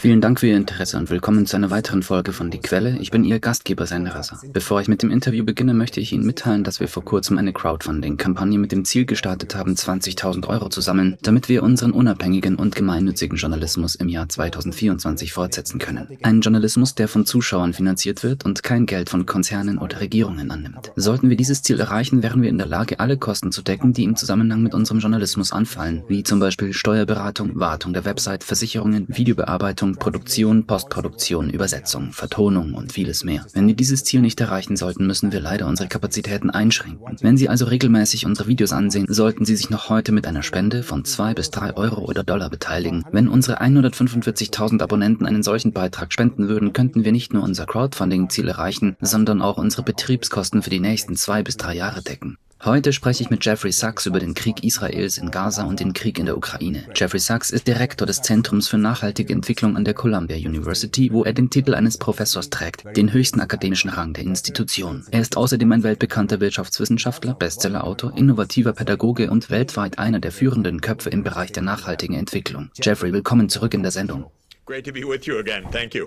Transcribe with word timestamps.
Vielen 0.00 0.20
Dank 0.20 0.40
für 0.40 0.46
Ihr 0.48 0.58
Interesse 0.58 0.98
und 0.98 1.08
willkommen 1.08 1.46
zu 1.46 1.56
einer 1.56 1.70
weiteren 1.70 2.02
Folge 2.02 2.34
von 2.34 2.50
Die 2.50 2.58
Quelle. 2.58 2.98
Ich 2.98 3.10
bin 3.10 3.24
Ihr 3.24 3.40
Gastgeber, 3.40 3.86
Senderasser. 3.86 4.38
Bevor 4.52 4.82
ich 4.82 4.88
mit 4.88 5.02
dem 5.02 5.10
Interview 5.10 5.42
beginne, 5.42 5.72
möchte 5.72 6.00
ich 6.00 6.12
Ihnen 6.12 6.26
mitteilen, 6.26 6.64
dass 6.64 6.80
wir 6.80 6.88
vor 6.88 7.02
kurzem 7.02 7.38
eine 7.38 7.54
Crowdfunding-Kampagne 7.54 8.58
mit 8.58 8.72
dem 8.72 8.84
Ziel 8.84 9.06
gestartet 9.06 9.54
haben, 9.54 9.72
20.000 9.72 10.46
Euro 10.48 10.68
zu 10.68 10.82
sammeln, 10.82 11.16
damit 11.22 11.48
wir 11.48 11.62
unseren 11.62 11.92
unabhängigen 11.92 12.56
und 12.56 12.76
gemeinnützigen 12.76 13.38
Journalismus 13.38 13.94
im 13.94 14.10
Jahr 14.10 14.28
2024 14.28 15.32
fortsetzen 15.32 15.78
können. 15.78 16.06
Einen 16.22 16.42
Journalismus, 16.42 16.94
der 16.94 17.08
von 17.08 17.24
Zuschauern 17.24 17.72
finanziert 17.72 18.22
wird 18.22 18.44
und 18.44 18.62
kein 18.62 18.84
Geld 18.84 19.08
von 19.08 19.24
Konzernen 19.24 19.78
oder 19.78 20.00
Regierungen 20.00 20.50
annimmt. 20.50 20.92
Sollten 20.94 21.30
wir 21.30 21.38
dieses 21.38 21.62
Ziel 21.62 21.80
erreichen, 21.80 22.22
wären 22.22 22.42
wir 22.42 22.50
in 22.50 22.58
der 22.58 22.66
Lage, 22.66 23.00
alle 23.00 23.16
Kosten 23.16 23.50
zu 23.50 23.62
decken, 23.62 23.94
die 23.94 24.04
im 24.04 24.16
Zusammenhang 24.16 24.62
mit 24.62 24.74
unserem 24.74 24.98
Journalismus 24.98 25.52
anfallen, 25.52 26.04
wie 26.06 26.22
zum 26.22 26.38
Beispiel 26.38 26.74
Steuerberatung, 26.74 27.52
Wartung 27.54 27.94
der 27.94 28.04
Website, 28.04 28.44
Versicherung, 28.44 28.73
Versicherungen, 28.74 29.06
Videobearbeitung, 29.08 29.94
Produktion, 29.94 30.66
Postproduktion, 30.66 31.48
Übersetzung, 31.48 32.10
Vertonung 32.10 32.74
und 32.74 32.92
vieles 32.92 33.22
mehr. 33.22 33.46
Wenn 33.52 33.68
wir 33.68 33.76
dieses 33.76 34.02
Ziel 34.02 34.20
nicht 34.20 34.40
erreichen 34.40 34.76
sollten, 34.76 35.06
müssen 35.06 35.30
wir 35.30 35.38
leider 35.38 35.68
unsere 35.68 35.88
Kapazitäten 35.88 36.50
einschränken. 36.50 37.16
Wenn 37.20 37.36
Sie 37.36 37.48
also 37.48 37.66
regelmäßig 37.66 38.26
unsere 38.26 38.48
Videos 38.48 38.72
ansehen, 38.72 39.06
sollten 39.08 39.44
Sie 39.44 39.54
sich 39.54 39.70
noch 39.70 39.90
heute 39.90 40.10
mit 40.10 40.26
einer 40.26 40.42
Spende 40.42 40.82
von 40.82 41.04
zwei 41.04 41.34
bis 41.34 41.52
drei 41.52 41.76
Euro 41.76 42.00
oder 42.00 42.24
Dollar 42.24 42.50
beteiligen. 42.50 43.04
Wenn 43.12 43.28
unsere 43.28 43.62
145.000 43.62 44.82
Abonnenten 44.82 45.24
einen 45.24 45.44
solchen 45.44 45.72
Beitrag 45.72 46.12
spenden 46.12 46.48
würden, 46.48 46.72
könnten 46.72 47.04
wir 47.04 47.12
nicht 47.12 47.32
nur 47.32 47.44
unser 47.44 47.66
Crowdfunding-Ziel 47.66 48.48
erreichen, 48.48 48.96
sondern 49.00 49.40
auch 49.40 49.56
unsere 49.56 49.84
Betriebskosten 49.84 50.62
für 50.62 50.70
die 50.70 50.80
nächsten 50.80 51.14
zwei 51.14 51.44
bis 51.44 51.56
drei 51.56 51.76
Jahre 51.76 52.02
decken. 52.02 52.38
Heute 52.64 52.94
spreche 52.94 53.22
ich 53.22 53.28
mit 53.28 53.44
Jeffrey 53.44 53.72
Sachs 53.72 54.06
über 54.06 54.18
den 54.18 54.32
Krieg 54.32 54.64
Israels 54.64 55.18
in 55.18 55.30
Gaza 55.30 55.64
und 55.64 55.80
den 55.80 55.92
Krieg 55.92 56.18
in 56.18 56.24
der 56.24 56.34
Ukraine. 56.34 56.86
Jeffrey 56.94 57.20
Sachs 57.20 57.50
ist 57.50 57.68
Direktor 57.68 58.06
des 58.06 58.22
Zentrums 58.22 58.68
für 58.68 58.78
nachhaltige 58.78 59.34
Entwicklung 59.34 59.76
an 59.76 59.84
der 59.84 59.92
Columbia 59.92 60.38
University, 60.38 61.12
wo 61.12 61.24
er 61.24 61.34
den 61.34 61.50
Titel 61.50 61.74
eines 61.74 61.98
Professors 61.98 62.48
trägt, 62.48 62.96
den 62.96 63.12
höchsten 63.12 63.40
akademischen 63.40 63.90
Rang 63.90 64.14
der 64.14 64.24
Institution. 64.24 65.04
Er 65.10 65.20
ist 65.20 65.36
außerdem 65.36 65.70
ein 65.72 65.82
weltbekannter 65.82 66.40
Wirtschaftswissenschaftler, 66.40 67.34
Bestsellerautor, 67.34 68.16
innovativer 68.16 68.72
Pädagoge 68.72 69.30
und 69.30 69.50
weltweit 69.50 69.98
einer 69.98 70.20
der 70.20 70.32
führenden 70.32 70.80
Köpfe 70.80 71.10
im 71.10 71.22
Bereich 71.22 71.52
der 71.52 71.64
nachhaltigen 71.64 72.16
Entwicklung. 72.16 72.70
Jeffrey, 72.82 73.12
willkommen 73.12 73.50
zurück 73.50 73.74
in 73.74 73.82
der 73.82 73.92
Sendung. 73.92 74.30
Great 74.64 74.86
to 74.86 74.92
be 74.92 75.00
with 75.00 75.26
you 75.26 75.36
again. 75.36 75.64
Thank 75.70 75.94
you. 75.94 76.06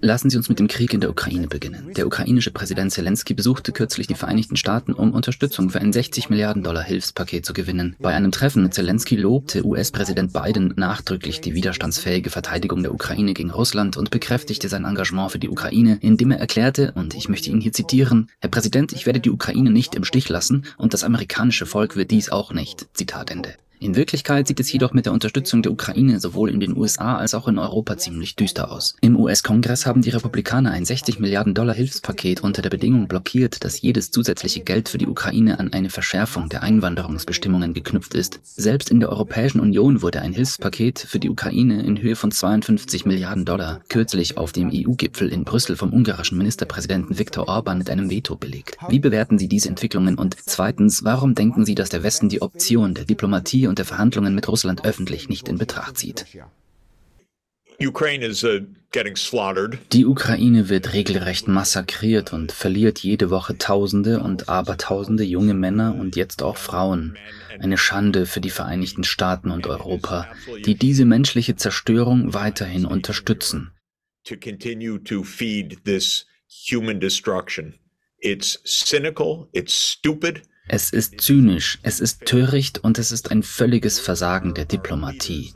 Lassen 0.00 0.30
Sie 0.30 0.38
uns 0.38 0.48
mit 0.48 0.58
dem 0.58 0.66
Krieg 0.66 0.94
in 0.94 1.02
der 1.02 1.10
Ukraine 1.10 1.46
beginnen. 1.46 1.92
Der 1.94 2.06
ukrainische 2.06 2.50
Präsident 2.50 2.90
Zelensky 2.90 3.34
besuchte 3.34 3.70
kürzlich 3.70 4.06
die 4.06 4.14
Vereinigten 4.14 4.56
Staaten, 4.56 4.94
um 4.94 5.12
Unterstützung 5.12 5.68
für 5.68 5.80
ein 5.80 5.92
60 5.92 6.30
Milliarden 6.30 6.62
Dollar 6.62 6.82
Hilfspaket 6.82 7.44
zu 7.44 7.52
gewinnen. 7.52 7.96
Bei 7.98 8.14
einem 8.14 8.32
Treffen 8.32 8.62
mit 8.62 8.72
Zelensky 8.72 9.14
lobte 9.14 9.62
US-Präsident 9.62 10.32
Biden 10.32 10.72
nachdrücklich 10.76 11.42
die 11.42 11.52
widerstandsfähige 11.52 12.30
Verteidigung 12.30 12.82
der 12.82 12.94
Ukraine 12.94 13.34
gegen 13.34 13.50
Russland 13.50 13.98
und 13.98 14.10
bekräftigte 14.10 14.70
sein 14.70 14.86
Engagement 14.86 15.32
für 15.32 15.38
die 15.38 15.50
Ukraine, 15.50 15.98
indem 16.00 16.30
er 16.30 16.38
erklärte, 16.38 16.92
und 16.94 17.14
ich 17.14 17.28
möchte 17.28 17.50
ihn 17.50 17.60
hier 17.60 17.74
zitieren, 17.74 18.30
Herr 18.40 18.48
Präsident, 18.48 18.94
ich 18.94 19.04
werde 19.04 19.20
die 19.20 19.30
Ukraine 19.30 19.70
nicht 19.70 19.94
im 19.94 20.04
Stich 20.04 20.30
lassen 20.30 20.64
und 20.78 20.94
das 20.94 21.04
amerikanische 21.04 21.66
Volk 21.66 21.94
wird 21.94 22.10
dies 22.10 22.30
auch 22.30 22.54
nicht. 22.54 22.86
Zitat 22.94 23.30
Ende. 23.30 23.52
In 23.80 23.94
Wirklichkeit 23.94 24.48
sieht 24.48 24.58
es 24.58 24.72
jedoch 24.72 24.92
mit 24.92 25.06
der 25.06 25.12
Unterstützung 25.12 25.62
der 25.62 25.70
Ukraine 25.70 26.18
sowohl 26.18 26.50
in 26.50 26.58
den 26.58 26.76
USA 26.76 27.16
als 27.16 27.32
auch 27.32 27.46
in 27.46 27.58
Europa 27.58 27.96
ziemlich 27.96 28.34
düster 28.34 28.72
aus. 28.72 28.96
Im 29.00 29.16
US-Kongress 29.16 29.86
haben 29.86 30.02
die 30.02 30.10
Republikaner 30.10 30.72
ein 30.72 30.84
60 30.84 31.20
Milliarden 31.20 31.54
Dollar 31.54 31.76
Hilfspaket 31.76 32.40
unter 32.40 32.60
der 32.60 32.70
Bedingung 32.70 33.06
blockiert, 33.06 33.64
dass 33.64 33.80
jedes 33.80 34.10
zusätzliche 34.10 34.62
Geld 34.62 34.88
für 34.88 34.98
die 34.98 35.06
Ukraine 35.06 35.60
an 35.60 35.72
eine 35.72 35.90
Verschärfung 35.90 36.48
der 36.48 36.64
Einwanderungsbestimmungen 36.64 37.72
geknüpft 37.72 38.14
ist. 38.14 38.40
Selbst 38.42 38.90
in 38.90 38.98
der 38.98 39.10
Europäischen 39.10 39.60
Union 39.60 40.02
wurde 40.02 40.22
ein 40.22 40.32
Hilfspaket 40.32 40.98
für 40.98 41.20
die 41.20 41.30
Ukraine 41.30 41.80
in 41.84 42.02
Höhe 42.02 42.16
von 42.16 42.32
52 42.32 43.06
Milliarden 43.06 43.44
Dollar 43.44 43.80
kürzlich 43.88 44.38
auf 44.38 44.50
dem 44.50 44.72
EU-Gipfel 44.72 45.28
in 45.28 45.44
Brüssel 45.44 45.76
vom 45.76 45.92
ungarischen 45.92 46.36
Ministerpräsidenten 46.36 47.16
Viktor 47.16 47.46
Orban 47.46 47.78
mit 47.78 47.90
einem 47.90 48.10
Veto 48.10 48.34
belegt. 48.34 48.76
Wie 48.88 48.98
bewerten 48.98 49.38
Sie 49.38 49.46
diese 49.46 49.68
Entwicklungen 49.68 50.16
und 50.16 50.36
zweitens, 50.44 51.04
warum 51.04 51.36
denken 51.36 51.64
Sie, 51.64 51.76
dass 51.76 51.90
der 51.90 52.02
Westen 52.02 52.28
die 52.28 52.42
Option 52.42 52.94
der 52.94 53.04
Diplomatie 53.04 53.67
und 53.68 53.78
der 53.78 53.84
Verhandlungen 53.84 54.34
mit 54.34 54.48
Russland 54.48 54.84
öffentlich 54.84 55.28
nicht 55.28 55.48
in 55.48 55.58
Betracht 55.58 55.98
zieht. 55.98 56.26
Uh, 56.34 57.90
Die 59.92 60.04
Ukraine 60.06 60.68
wird 60.68 60.92
regelrecht 60.92 61.46
massakriert 61.46 62.32
und 62.32 62.50
verliert 62.50 62.98
jede 62.98 63.30
Woche 63.30 63.56
Tausende 63.56 64.20
und 64.20 64.48
Abertausende 64.48 65.22
junge 65.22 65.54
Männer 65.54 65.94
und 65.94 66.16
jetzt 66.16 66.42
auch 66.42 66.56
Frauen. 66.56 67.16
Eine 67.60 67.78
Schande 67.78 68.26
für 68.26 68.40
die 68.40 68.50
Vereinigten 68.50 69.04
Staaten 69.04 69.52
und 69.52 69.68
Europa, 69.68 70.26
die 70.64 70.74
diese 70.74 71.04
menschliche 71.04 71.54
Zerstörung 71.54 72.34
weiterhin 72.34 72.84
unterstützen. 72.84 73.70
It's 78.20 78.58
cynical, 78.64 79.48
it's 79.52 79.92
stupid, 79.92 80.42
es 80.68 80.90
ist 80.90 81.20
zynisch, 81.20 81.78
es 81.82 81.98
ist 81.98 82.26
töricht 82.26 82.78
und 82.78 82.98
es 82.98 83.10
ist 83.10 83.30
ein 83.30 83.42
völliges 83.42 83.98
Versagen 83.98 84.52
der 84.52 84.66
Diplomatie. 84.66 85.52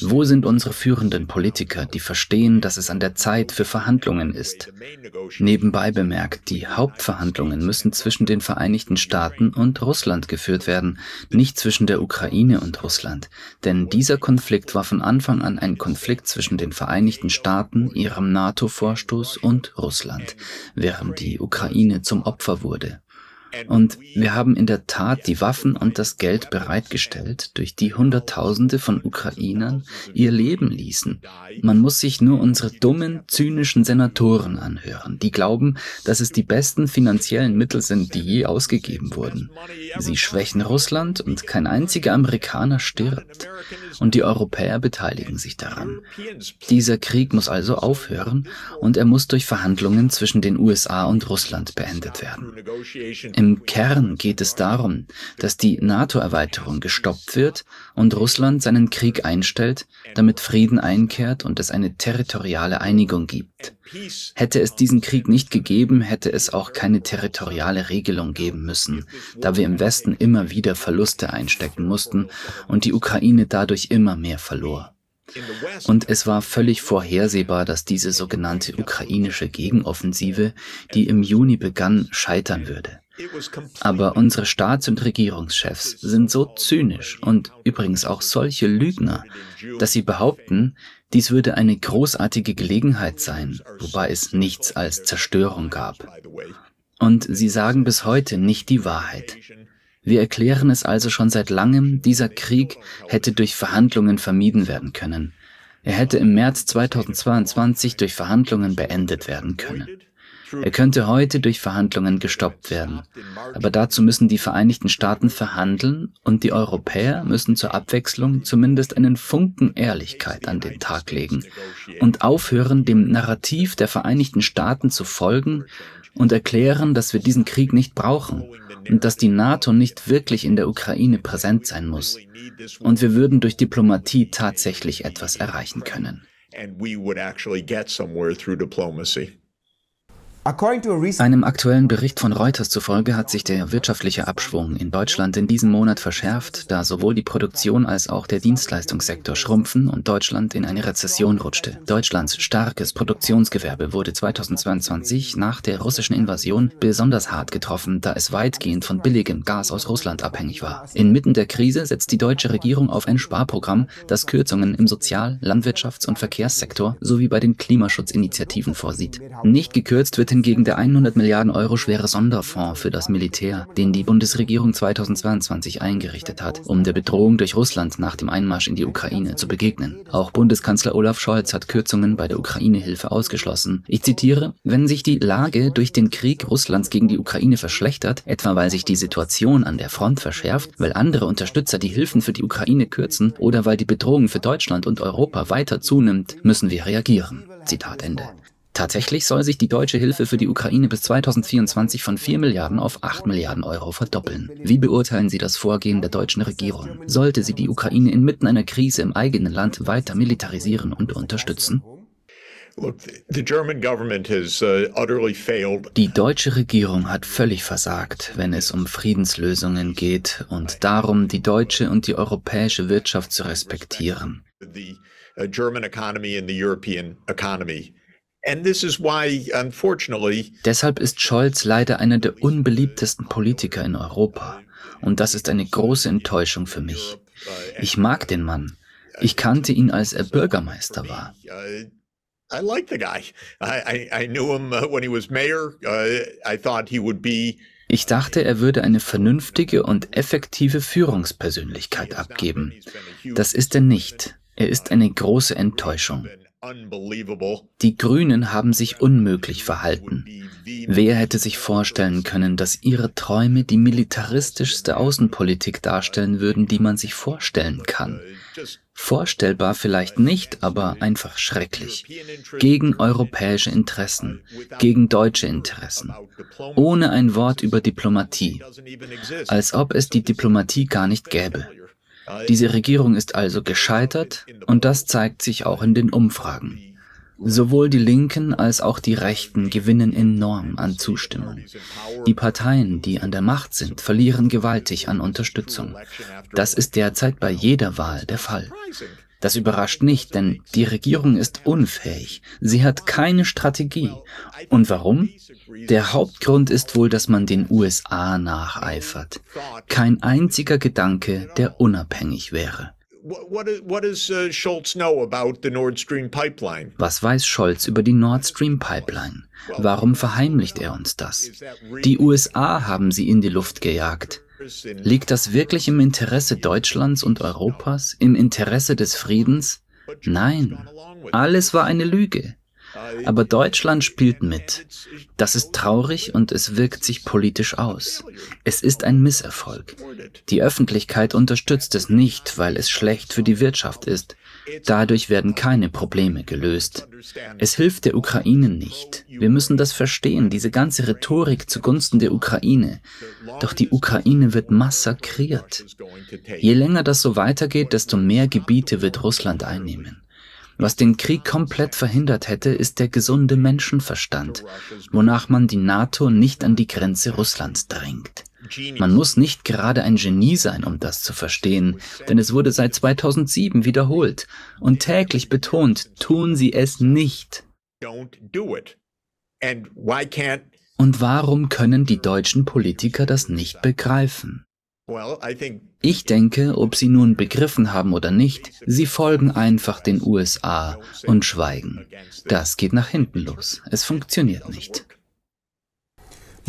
Wo 0.00 0.24
sind 0.24 0.44
unsere 0.44 0.72
führenden 0.72 1.28
Politiker, 1.28 1.86
die 1.86 2.00
verstehen, 2.00 2.60
dass 2.60 2.76
es 2.76 2.90
an 2.90 2.98
der 2.98 3.14
Zeit 3.14 3.52
für 3.52 3.64
Verhandlungen 3.64 4.34
ist? 4.34 4.72
Nebenbei 5.38 5.92
bemerkt, 5.92 6.50
die 6.50 6.66
Hauptverhandlungen 6.66 7.64
müssen 7.64 7.92
zwischen 7.92 8.26
den 8.26 8.40
Vereinigten 8.40 8.96
Staaten 8.96 9.50
und 9.50 9.80
Russland 9.82 10.26
geführt 10.26 10.66
werden, 10.66 10.98
nicht 11.30 11.58
zwischen 11.58 11.86
der 11.86 12.02
Ukraine 12.02 12.60
und 12.60 12.82
Russland. 12.82 13.30
Denn 13.64 13.88
dieser 13.88 14.18
Konflikt 14.18 14.74
war 14.74 14.84
von 14.84 15.00
Anfang 15.00 15.42
an 15.42 15.60
ein 15.60 15.78
Konflikt 15.78 16.26
zwischen 16.26 16.58
den 16.58 16.72
Vereinigten 16.72 17.30
Staaten, 17.30 17.90
ihrem 17.94 18.32
NATO-Vorstoß 18.32 19.36
und 19.36 19.78
Russland, 19.78 20.36
während 20.74 21.20
die 21.20 21.38
Ukraine 21.38 22.02
zum 22.02 22.22
Opfer 22.22 22.62
wurde. 22.62 23.00
Und 23.68 23.98
wir 24.14 24.34
haben 24.34 24.56
in 24.56 24.66
der 24.66 24.86
Tat 24.86 25.26
die 25.26 25.40
Waffen 25.40 25.76
und 25.76 25.98
das 25.98 26.16
Geld 26.18 26.50
bereitgestellt, 26.50 27.56
durch 27.56 27.74
die 27.74 27.94
Hunderttausende 27.94 28.78
von 28.78 29.00
Ukrainern 29.02 29.84
ihr 30.12 30.30
Leben 30.30 30.70
ließen. 30.70 31.20
Man 31.62 31.78
muss 31.78 32.00
sich 32.00 32.20
nur 32.20 32.40
unsere 32.40 32.70
dummen, 32.70 33.20
zynischen 33.28 33.84
Senatoren 33.84 34.58
anhören, 34.58 35.18
die 35.18 35.30
glauben, 35.30 35.76
dass 36.04 36.20
es 36.20 36.32
die 36.32 36.42
besten 36.42 36.88
finanziellen 36.88 37.56
Mittel 37.56 37.80
sind, 37.82 38.14
die 38.14 38.20
je 38.20 38.46
ausgegeben 38.46 39.14
wurden. 39.16 39.50
Sie 39.98 40.16
schwächen 40.16 40.60
Russland 40.60 41.20
und 41.20 41.46
kein 41.46 41.66
einziger 41.66 42.12
Amerikaner 42.12 42.78
stirbt. 42.78 43.48
Und 43.98 44.14
die 44.14 44.24
Europäer 44.24 44.78
beteiligen 44.78 45.38
sich 45.38 45.56
daran. 45.56 46.00
Dieser 46.68 46.98
Krieg 46.98 47.32
muss 47.32 47.48
also 47.48 47.76
aufhören 47.76 48.48
und 48.80 48.96
er 48.96 49.04
muss 49.04 49.26
durch 49.26 49.46
Verhandlungen 49.46 50.10
zwischen 50.10 50.42
den 50.42 50.58
USA 50.58 51.04
und 51.04 51.28
Russland 51.30 51.74
beendet 51.74 52.22
werden. 52.22 52.52
Im 53.36 53.66
Kern 53.66 54.16
geht 54.16 54.40
es 54.40 54.54
darum, 54.54 55.06
dass 55.38 55.58
die 55.58 55.76
NATO-Erweiterung 55.78 56.80
gestoppt 56.80 57.36
wird 57.36 57.66
und 57.94 58.16
Russland 58.16 58.62
seinen 58.62 58.88
Krieg 58.88 59.26
einstellt, 59.26 59.86
damit 60.14 60.40
Frieden 60.40 60.78
einkehrt 60.78 61.44
und 61.44 61.60
es 61.60 61.70
eine 61.70 61.96
territoriale 61.96 62.80
Einigung 62.80 63.26
gibt. 63.26 63.74
Hätte 64.34 64.62
es 64.62 64.74
diesen 64.74 65.02
Krieg 65.02 65.28
nicht 65.28 65.50
gegeben, 65.50 66.00
hätte 66.00 66.32
es 66.32 66.54
auch 66.54 66.72
keine 66.72 67.02
territoriale 67.02 67.90
Regelung 67.90 68.32
geben 68.32 68.62
müssen, 68.62 69.04
da 69.36 69.54
wir 69.54 69.66
im 69.66 69.80
Westen 69.80 70.16
immer 70.18 70.50
wieder 70.50 70.74
Verluste 70.74 71.30
einstecken 71.30 71.86
mussten 71.86 72.28
und 72.68 72.86
die 72.86 72.94
Ukraine 72.94 73.46
dadurch 73.46 73.88
immer 73.90 74.16
mehr 74.16 74.38
verlor. 74.38 74.94
Und 75.86 76.08
es 76.08 76.26
war 76.26 76.40
völlig 76.40 76.80
vorhersehbar, 76.80 77.66
dass 77.66 77.84
diese 77.84 78.12
sogenannte 78.12 78.74
ukrainische 78.76 79.50
Gegenoffensive, 79.50 80.54
die 80.94 81.06
im 81.08 81.22
Juni 81.22 81.58
begann, 81.58 82.08
scheitern 82.12 82.68
würde. 82.68 83.00
Aber 83.80 84.16
unsere 84.16 84.46
Staats- 84.46 84.88
und 84.88 85.04
Regierungschefs 85.04 85.92
sind 86.00 86.30
so 86.30 86.46
zynisch 86.56 87.20
und 87.22 87.52
übrigens 87.64 88.04
auch 88.04 88.22
solche 88.22 88.66
Lügner, 88.66 89.24
dass 89.78 89.92
sie 89.92 90.02
behaupten, 90.02 90.76
dies 91.12 91.30
würde 91.30 91.56
eine 91.56 91.76
großartige 91.76 92.54
Gelegenheit 92.54 93.20
sein, 93.20 93.60
wobei 93.78 94.10
es 94.10 94.32
nichts 94.32 94.74
als 94.76 95.04
Zerstörung 95.04 95.70
gab. 95.70 95.96
Und 96.98 97.26
sie 97.28 97.48
sagen 97.48 97.84
bis 97.84 98.04
heute 98.04 98.38
nicht 98.38 98.68
die 98.68 98.84
Wahrheit. 98.84 99.36
Wir 100.02 100.20
erklären 100.20 100.70
es 100.70 100.84
also 100.84 101.10
schon 101.10 101.30
seit 101.30 101.50
langem, 101.50 102.00
dieser 102.00 102.28
Krieg 102.28 102.78
hätte 103.08 103.32
durch 103.32 103.54
Verhandlungen 103.54 104.18
vermieden 104.18 104.68
werden 104.68 104.92
können. 104.92 105.32
Er 105.82 105.94
hätte 105.94 106.18
im 106.18 106.34
März 106.34 106.66
2022 106.66 107.96
durch 107.96 108.14
Verhandlungen 108.14 108.76
beendet 108.76 109.28
werden 109.28 109.56
können. 109.56 109.86
Er 110.52 110.70
könnte 110.70 111.06
heute 111.06 111.40
durch 111.40 111.60
Verhandlungen 111.60 112.18
gestoppt 112.18 112.70
werden. 112.70 113.02
Aber 113.54 113.70
dazu 113.70 114.02
müssen 114.02 114.28
die 114.28 114.38
Vereinigten 114.38 114.88
Staaten 114.88 115.30
verhandeln 115.30 116.14
und 116.22 116.44
die 116.44 116.52
Europäer 116.52 117.24
müssen 117.24 117.56
zur 117.56 117.74
Abwechslung 117.74 118.44
zumindest 118.44 118.96
einen 118.96 119.16
Funken 119.16 119.72
Ehrlichkeit 119.74 120.48
an 120.48 120.60
den 120.60 120.78
Tag 120.78 121.10
legen 121.10 121.44
und 122.00 122.22
aufhören, 122.22 122.84
dem 122.84 123.10
Narrativ 123.10 123.76
der 123.76 123.88
Vereinigten 123.88 124.42
Staaten 124.42 124.90
zu 124.90 125.04
folgen 125.04 125.64
und 126.14 126.32
erklären, 126.32 126.94
dass 126.94 127.12
wir 127.12 127.20
diesen 127.20 127.44
Krieg 127.44 127.72
nicht 127.72 127.94
brauchen 127.94 128.44
und 128.88 129.04
dass 129.04 129.16
die 129.16 129.28
NATO 129.28 129.72
nicht 129.72 130.08
wirklich 130.08 130.44
in 130.44 130.56
der 130.56 130.68
Ukraine 130.68 131.18
präsent 131.18 131.66
sein 131.66 131.86
muss. 131.88 132.18
Und 132.80 133.02
wir 133.02 133.14
würden 133.14 133.40
durch 133.40 133.56
Diplomatie 133.56 134.30
tatsächlich 134.30 135.04
etwas 135.04 135.36
erreichen 135.36 135.84
können. 135.84 136.26
Einem 141.18 141.42
aktuellen 141.42 141.88
Bericht 141.88 142.20
von 142.20 142.32
Reuters 142.32 142.68
zufolge 142.68 143.16
hat 143.16 143.30
sich 143.30 143.42
der 143.42 143.72
wirtschaftliche 143.72 144.28
Abschwung 144.28 144.76
in 144.76 144.92
Deutschland 144.92 145.36
in 145.36 145.48
diesem 145.48 145.72
Monat 145.72 145.98
verschärft, 145.98 146.70
da 146.70 146.84
sowohl 146.84 147.16
die 147.16 147.24
Produktion 147.24 147.84
als 147.84 148.08
auch 148.08 148.28
der 148.28 148.38
Dienstleistungssektor 148.38 149.34
schrumpfen 149.34 149.88
und 149.88 150.06
Deutschland 150.06 150.54
in 150.54 150.64
eine 150.64 150.86
Rezession 150.86 151.38
rutschte. 151.38 151.80
Deutschlands 151.86 152.40
starkes 152.40 152.92
Produktionsgewerbe 152.92 153.92
wurde 153.92 154.12
2022 154.12 155.36
nach 155.36 155.60
der 155.60 155.80
russischen 155.80 156.14
Invasion 156.14 156.70
besonders 156.78 157.32
hart 157.32 157.50
getroffen, 157.50 158.00
da 158.00 158.12
es 158.12 158.30
weitgehend 158.30 158.84
von 158.84 159.00
billigem 159.00 159.42
Gas 159.42 159.72
aus 159.72 159.88
Russland 159.88 160.22
abhängig 160.22 160.62
war. 160.62 160.88
Inmitten 160.94 161.34
der 161.34 161.46
Krise 161.46 161.84
setzt 161.86 162.12
die 162.12 162.18
deutsche 162.18 162.52
Regierung 162.52 162.88
auf 162.88 163.08
ein 163.08 163.18
Sparprogramm, 163.18 163.88
das 164.06 164.28
Kürzungen 164.28 164.76
im 164.76 164.86
Sozial-, 164.86 165.40
Landwirtschafts- 165.42 166.06
und 166.06 166.20
Verkehrssektor 166.20 166.96
sowie 167.00 167.26
bei 167.26 167.40
den 167.40 167.56
Klimaschutzinitiativen 167.56 168.76
vorsieht. 168.76 169.20
Nicht 169.42 169.72
gekürzt 169.72 170.18
wird 170.18 170.35
hingegen 170.36 170.64
der 170.64 170.76
100 170.76 171.16
Milliarden 171.16 171.50
Euro 171.50 171.78
schwere 171.78 172.08
Sonderfonds 172.08 172.78
für 172.78 172.90
das 172.90 173.08
Militär, 173.08 173.66
den 173.78 173.94
die 173.94 174.02
Bundesregierung 174.02 174.74
2022 174.74 175.80
eingerichtet 175.80 176.42
hat, 176.42 176.60
um 176.66 176.84
der 176.84 176.92
Bedrohung 176.92 177.38
durch 177.38 177.56
Russland 177.56 177.98
nach 177.98 178.16
dem 178.16 178.28
Einmarsch 178.28 178.68
in 178.68 178.76
die 178.76 178.84
Ukraine 178.84 179.36
zu 179.36 179.48
begegnen. 179.48 179.96
Auch 180.12 180.32
Bundeskanzler 180.32 180.94
Olaf 180.94 181.18
Scholz 181.18 181.54
hat 181.54 181.68
Kürzungen 181.68 182.16
bei 182.16 182.28
der 182.28 182.38
Ukraine-Hilfe 182.38 183.12
ausgeschlossen. 183.12 183.82
Ich 183.88 184.02
zitiere, 184.02 184.52
wenn 184.62 184.86
sich 184.86 185.02
die 185.02 185.18
Lage 185.18 185.70
durch 185.70 185.92
den 185.92 186.10
Krieg 186.10 186.46
Russlands 186.50 186.90
gegen 186.90 187.08
die 187.08 187.18
Ukraine 187.18 187.56
verschlechtert, 187.56 188.22
etwa 188.26 188.54
weil 188.54 188.70
sich 188.70 188.84
die 188.84 188.96
Situation 188.96 189.64
an 189.64 189.78
der 189.78 189.88
Front 189.88 190.20
verschärft, 190.20 190.70
weil 190.76 190.92
andere 190.92 191.24
Unterstützer 191.24 191.78
die 191.78 191.88
Hilfen 191.88 192.20
für 192.20 192.34
die 192.34 192.42
Ukraine 192.42 192.84
kürzen 192.84 193.32
oder 193.38 193.64
weil 193.64 193.78
die 193.78 193.86
Bedrohung 193.86 194.28
für 194.28 194.40
Deutschland 194.40 194.86
und 194.86 195.00
Europa 195.00 195.48
weiter 195.48 195.80
zunimmt, 195.80 196.36
müssen 196.42 196.68
wir 196.68 196.84
reagieren. 196.84 197.44
Zitat 197.64 198.02
Ende. 198.02 198.24
Tatsächlich 198.76 199.24
soll 199.24 199.42
sich 199.42 199.56
die 199.56 199.68
deutsche 199.68 199.96
Hilfe 199.96 200.26
für 200.26 200.36
die 200.36 200.48
Ukraine 200.48 200.88
bis 200.88 201.00
2024 201.00 202.02
von 202.02 202.18
4 202.18 202.38
Milliarden 202.38 202.78
auf 202.78 203.02
8 203.02 203.26
Milliarden 203.26 203.64
Euro 203.64 203.90
verdoppeln. 203.90 204.50
Wie 204.62 204.76
beurteilen 204.76 205.30
Sie 205.30 205.38
das 205.38 205.56
Vorgehen 205.56 206.02
der 206.02 206.10
deutschen 206.10 206.42
Regierung? 206.42 207.00
Sollte 207.06 207.42
sie 207.42 207.54
die 207.54 207.70
Ukraine 207.70 208.12
inmitten 208.12 208.46
einer 208.46 208.64
Krise 208.64 209.00
im 209.00 209.16
eigenen 209.16 209.50
Land 209.50 209.86
weiter 209.86 210.14
militarisieren 210.14 210.92
und 210.92 211.14
unterstützen? 211.14 211.82
Uh, 212.76 212.92
die 215.96 216.12
deutsche 216.12 216.56
Regierung 216.56 217.08
hat 217.08 217.24
völlig 217.24 217.64
versagt, 217.64 218.32
wenn 218.36 218.52
es 218.52 218.70
um 218.72 218.86
Friedenslösungen 218.86 219.94
geht 219.94 220.44
und 220.50 220.84
darum, 220.84 221.28
die 221.28 221.40
deutsche 221.40 221.88
und 221.88 222.06
die 222.06 222.14
europäische 222.14 222.90
Wirtschaft 222.90 223.32
zu 223.32 223.44
respektieren. 223.44 224.44
The 224.60 224.96
uh, 225.40 225.46
German 225.48 225.82
economy 225.82 226.36
and 226.36 226.46
the 226.46 226.62
European 226.62 227.16
economy 227.26 227.95
Deshalb 230.64 230.98
ist 230.98 231.20
Scholz 231.20 231.64
leider 231.64 232.00
einer 232.00 232.18
der 232.18 232.42
unbeliebtesten 232.42 233.28
Politiker 233.28 233.84
in 233.84 233.96
Europa. 233.96 234.60
Und 235.00 235.20
das 235.20 235.34
ist 235.34 235.48
eine 235.48 235.64
große 235.64 236.08
Enttäuschung 236.08 236.66
für 236.66 236.80
mich. 236.80 237.18
Ich 237.80 237.96
mag 237.96 238.28
den 238.28 238.42
Mann. 238.42 238.76
Ich 239.20 239.36
kannte 239.36 239.72
ihn, 239.72 239.90
als 239.90 240.12
er 240.12 240.24
Bürgermeister 240.24 241.08
war. 241.08 241.34
I 242.52 242.60
like 242.60 242.88
the 242.88 242.98
guy. 242.98 243.24
I, 243.60 244.08
I, 244.12 244.24
I 244.24 244.28
knew 244.28 244.52
him 244.52 244.72
uh, 244.72 244.86
when 244.88 245.02
he 245.02 245.08
was 245.08 245.30
mayor. 245.30 245.74
Uh, 245.84 246.20
I 246.44 246.56
thought 246.56 246.88
he 246.88 247.00
would 247.00 247.20
be 247.20 247.56
ich 247.88 248.06
dachte, 248.06 248.42
er 248.44 248.58
würde 248.58 248.82
eine 248.82 248.98
vernünftige 248.98 249.84
und 249.84 250.16
effektive 250.16 250.80
Führungspersönlichkeit 250.80 252.16
abgeben. 252.16 252.72
Das 253.24 253.52
ist 253.52 253.76
er 253.76 253.80
nicht. 253.80 254.36
Er 254.56 254.68
ist 254.68 254.90
eine 254.90 255.08
große 255.08 255.54
Enttäuschung. 255.54 256.26
Die 257.82 257.96
Grünen 257.96 258.52
haben 258.52 258.72
sich 258.72 259.00
unmöglich 259.00 259.64
verhalten. 259.64 260.24
Wer 260.86 261.14
hätte 261.14 261.38
sich 261.38 261.58
vorstellen 261.58 262.22
können, 262.22 262.56
dass 262.56 262.82
ihre 262.82 263.14
Träume 263.14 263.64
die 263.64 263.76
militaristischste 263.76 264.96
Außenpolitik 264.96 265.82
darstellen 265.82 266.40
würden, 266.40 266.66
die 266.66 266.78
man 266.78 266.96
sich 266.96 267.14
vorstellen 267.14 267.82
kann? 267.84 268.20
Vorstellbar 268.92 269.74
vielleicht 269.74 270.18
nicht, 270.18 270.62
aber 270.62 270.96
einfach 271.00 271.36
schrecklich. 271.36 272.04
Gegen 272.58 272.96
europäische 272.96 273.70
Interessen, 273.70 274.40
gegen 274.78 275.08
deutsche 275.08 275.46
Interessen. 275.46 276.14
Ohne 276.76 277.10
ein 277.10 277.34
Wort 277.34 277.62
über 277.62 277.80
Diplomatie. 277.80 278.62
Als 279.48 279.74
ob 279.74 279.94
es 279.94 280.08
die 280.08 280.22
Diplomatie 280.22 280.86
gar 280.86 281.06
nicht 281.06 281.28
gäbe. 281.28 281.68
Diese 282.48 282.72
Regierung 282.72 283.14
ist 283.14 283.34
also 283.34 283.62
gescheitert 283.62 284.46
und 284.66 284.84
das 284.84 285.06
zeigt 285.06 285.42
sich 285.42 285.66
auch 285.66 285.82
in 285.82 285.94
den 285.94 286.10
Umfragen. 286.10 286.80
Sowohl 287.38 287.90
die 287.90 287.98
Linken 287.98 288.54
als 288.54 288.80
auch 288.80 288.98
die 288.98 289.12
Rechten 289.12 289.68
gewinnen 289.68 290.14
enorm 290.14 290.78
an 290.78 290.96
Zustimmung. 290.96 291.58
Die 292.26 292.32
Parteien, 292.34 293.02
die 293.02 293.20
an 293.20 293.30
der 293.30 293.42
Macht 293.42 293.74
sind, 293.74 294.00
verlieren 294.00 294.48
gewaltig 294.48 295.08
an 295.08 295.20
Unterstützung. 295.20 295.94
Das 296.54 296.72
ist 296.72 296.96
derzeit 296.96 297.38
bei 297.38 297.50
jeder 297.50 297.98
Wahl 297.98 298.24
der 298.24 298.38
Fall. 298.38 298.70
Das 299.40 299.56
überrascht 299.56 300.02
nicht, 300.02 300.34
denn 300.34 300.62
die 300.74 300.84
Regierung 300.84 301.36
ist 301.36 301.62
unfähig. 301.64 302.42
Sie 302.60 302.84
hat 302.84 303.06
keine 303.06 303.44
Strategie. 303.44 304.12
Und 304.70 304.88
warum? 304.88 305.28
Der 305.88 306.12
Hauptgrund 306.12 306.70
ist 306.70 306.96
wohl, 306.96 307.08
dass 307.08 307.28
man 307.28 307.46
den 307.46 307.66
USA 307.70 308.38
nacheifert. 308.38 309.40
Kein 309.88 310.22
einziger 310.22 310.78
Gedanke, 310.78 311.50
der 311.56 311.80
unabhängig 311.80 312.52
wäre. 312.52 312.92
Uh, 313.28 313.34
Was 316.98 317.22
weiß 317.22 317.46
Scholz 317.46 317.88
über 317.88 318.02
die 318.04 318.12
Nord 318.12 318.46
Stream 318.46 318.78
Pipeline? 318.78 319.42
Warum 319.78 320.14
verheimlicht 320.14 320.78
er 320.78 320.92
uns 320.92 321.16
das? 321.16 321.50
Die 322.04 322.18
USA 322.18 322.86
haben 322.86 323.10
sie 323.10 323.28
in 323.28 323.40
die 323.40 323.48
Luft 323.48 323.80
gejagt. 323.80 324.42
Liegt 325.02 325.30
das 325.30 325.52
wirklich 325.52 325.88
im 325.88 326.00
Interesse 326.00 326.56
Deutschlands 326.56 327.22
und 327.22 327.40
Europas, 327.40 328.14
im 328.18 328.34
Interesse 328.34 328.96
des 328.96 329.14
Friedens? 329.14 329.82
Nein, 330.24 330.88
alles 331.32 331.74
war 331.74 331.84
eine 331.84 332.04
Lüge. 332.04 332.54
Aber 333.24 333.44
Deutschland 333.44 334.04
spielt 334.04 334.42
mit. 334.42 334.86
Das 335.36 335.54
ist 335.54 335.74
traurig 335.74 336.34
und 336.34 336.52
es 336.52 336.76
wirkt 336.76 337.04
sich 337.04 337.24
politisch 337.24 337.76
aus. 337.76 338.24
Es 338.64 338.82
ist 338.82 339.04
ein 339.04 339.20
Misserfolg. 339.20 339.96
Die 340.48 340.62
Öffentlichkeit 340.62 341.34
unterstützt 341.34 341.94
es 341.94 342.08
nicht, 342.08 342.56
weil 342.56 342.76
es 342.76 342.88
schlecht 342.88 343.32
für 343.32 343.42
die 343.42 343.60
Wirtschaft 343.60 344.06
ist. 344.06 344.36
Dadurch 344.84 345.30
werden 345.30 345.54
keine 345.54 345.88
Probleme 345.88 346.44
gelöst. 346.44 347.08
Es 347.58 347.74
hilft 347.74 348.04
der 348.04 348.16
Ukraine 348.16 348.68
nicht. 348.68 349.24
Wir 349.28 349.50
müssen 349.50 349.76
das 349.76 349.92
verstehen, 349.92 350.50
diese 350.50 350.70
ganze 350.70 351.06
Rhetorik 351.06 351.70
zugunsten 351.70 352.18
der 352.18 352.32
Ukraine. 352.32 353.00
Doch 353.60 353.72
die 353.72 353.90
Ukraine 353.90 354.54
wird 354.54 354.70
massakriert. 354.70 355.84
Je 356.58 356.74
länger 356.74 357.02
das 357.02 357.22
so 357.22 357.36
weitergeht, 357.36 357.92
desto 357.92 358.16
mehr 358.16 358.48
Gebiete 358.48 359.02
wird 359.02 359.22
Russland 359.22 359.64
einnehmen. 359.64 360.22
Was 360.78 360.94
den 360.94 361.16
Krieg 361.16 361.44
komplett 361.44 361.94
verhindert 361.94 362.48
hätte, 362.48 362.70
ist 362.70 362.98
der 362.98 363.08
gesunde 363.08 363.56
Menschenverstand, 363.56 364.62
wonach 365.10 365.48
man 365.48 365.66
die 365.68 365.76
NATO 365.78 366.28
nicht 366.28 366.64
an 366.64 366.76
die 366.76 366.86
Grenze 366.86 367.34
Russlands 367.34 367.88
drängt. 367.88 368.44
Man 368.98 369.14
muss 369.14 369.36
nicht 369.36 369.64
gerade 369.64 370.02
ein 370.02 370.16
Genie 370.16 370.56
sein, 370.56 370.84
um 370.84 370.98
das 370.98 371.22
zu 371.22 371.32
verstehen, 371.32 372.00
denn 372.28 372.38
es 372.38 372.52
wurde 372.52 372.72
seit 372.72 372.94
2007 372.94 373.84
wiederholt 373.84 374.46
und 374.80 375.00
täglich 375.00 375.48
betont, 375.48 376.16
tun 376.18 376.56
Sie 376.56 376.72
es 376.72 377.00
nicht. 377.00 377.64
Und 380.98 381.20
warum 381.20 381.68
können 381.68 382.04
die 382.06 382.18
deutschen 382.18 382.64
Politiker 382.64 383.26
das 383.26 383.48
nicht 383.48 383.82
begreifen? 383.82 384.64
Ich 386.02 386.24
denke, 386.24 386.76
ob 386.76 386.96
sie 386.96 387.08
nun 387.08 387.36
begriffen 387.36 387.92
haben 387.92 388.12
oder 388.12 388.32
nicht, 388.32 388.72
sie 388.86 389.06
folgen 389.06 389.52
einfach 389.52 390.00
den 390.00 390.20
USA 390.20 390.98
und 391.26 391.44
schweigen. 391.44 392.06
Das 392.46 392.76
geht 392.76 392.92
nach 392.92 393.08
hinten 393.08 393.40
los. 393.40 393.82
Es 393.90 394.02
funktioniert 394.02 394.68
nicht. 394.68 395.06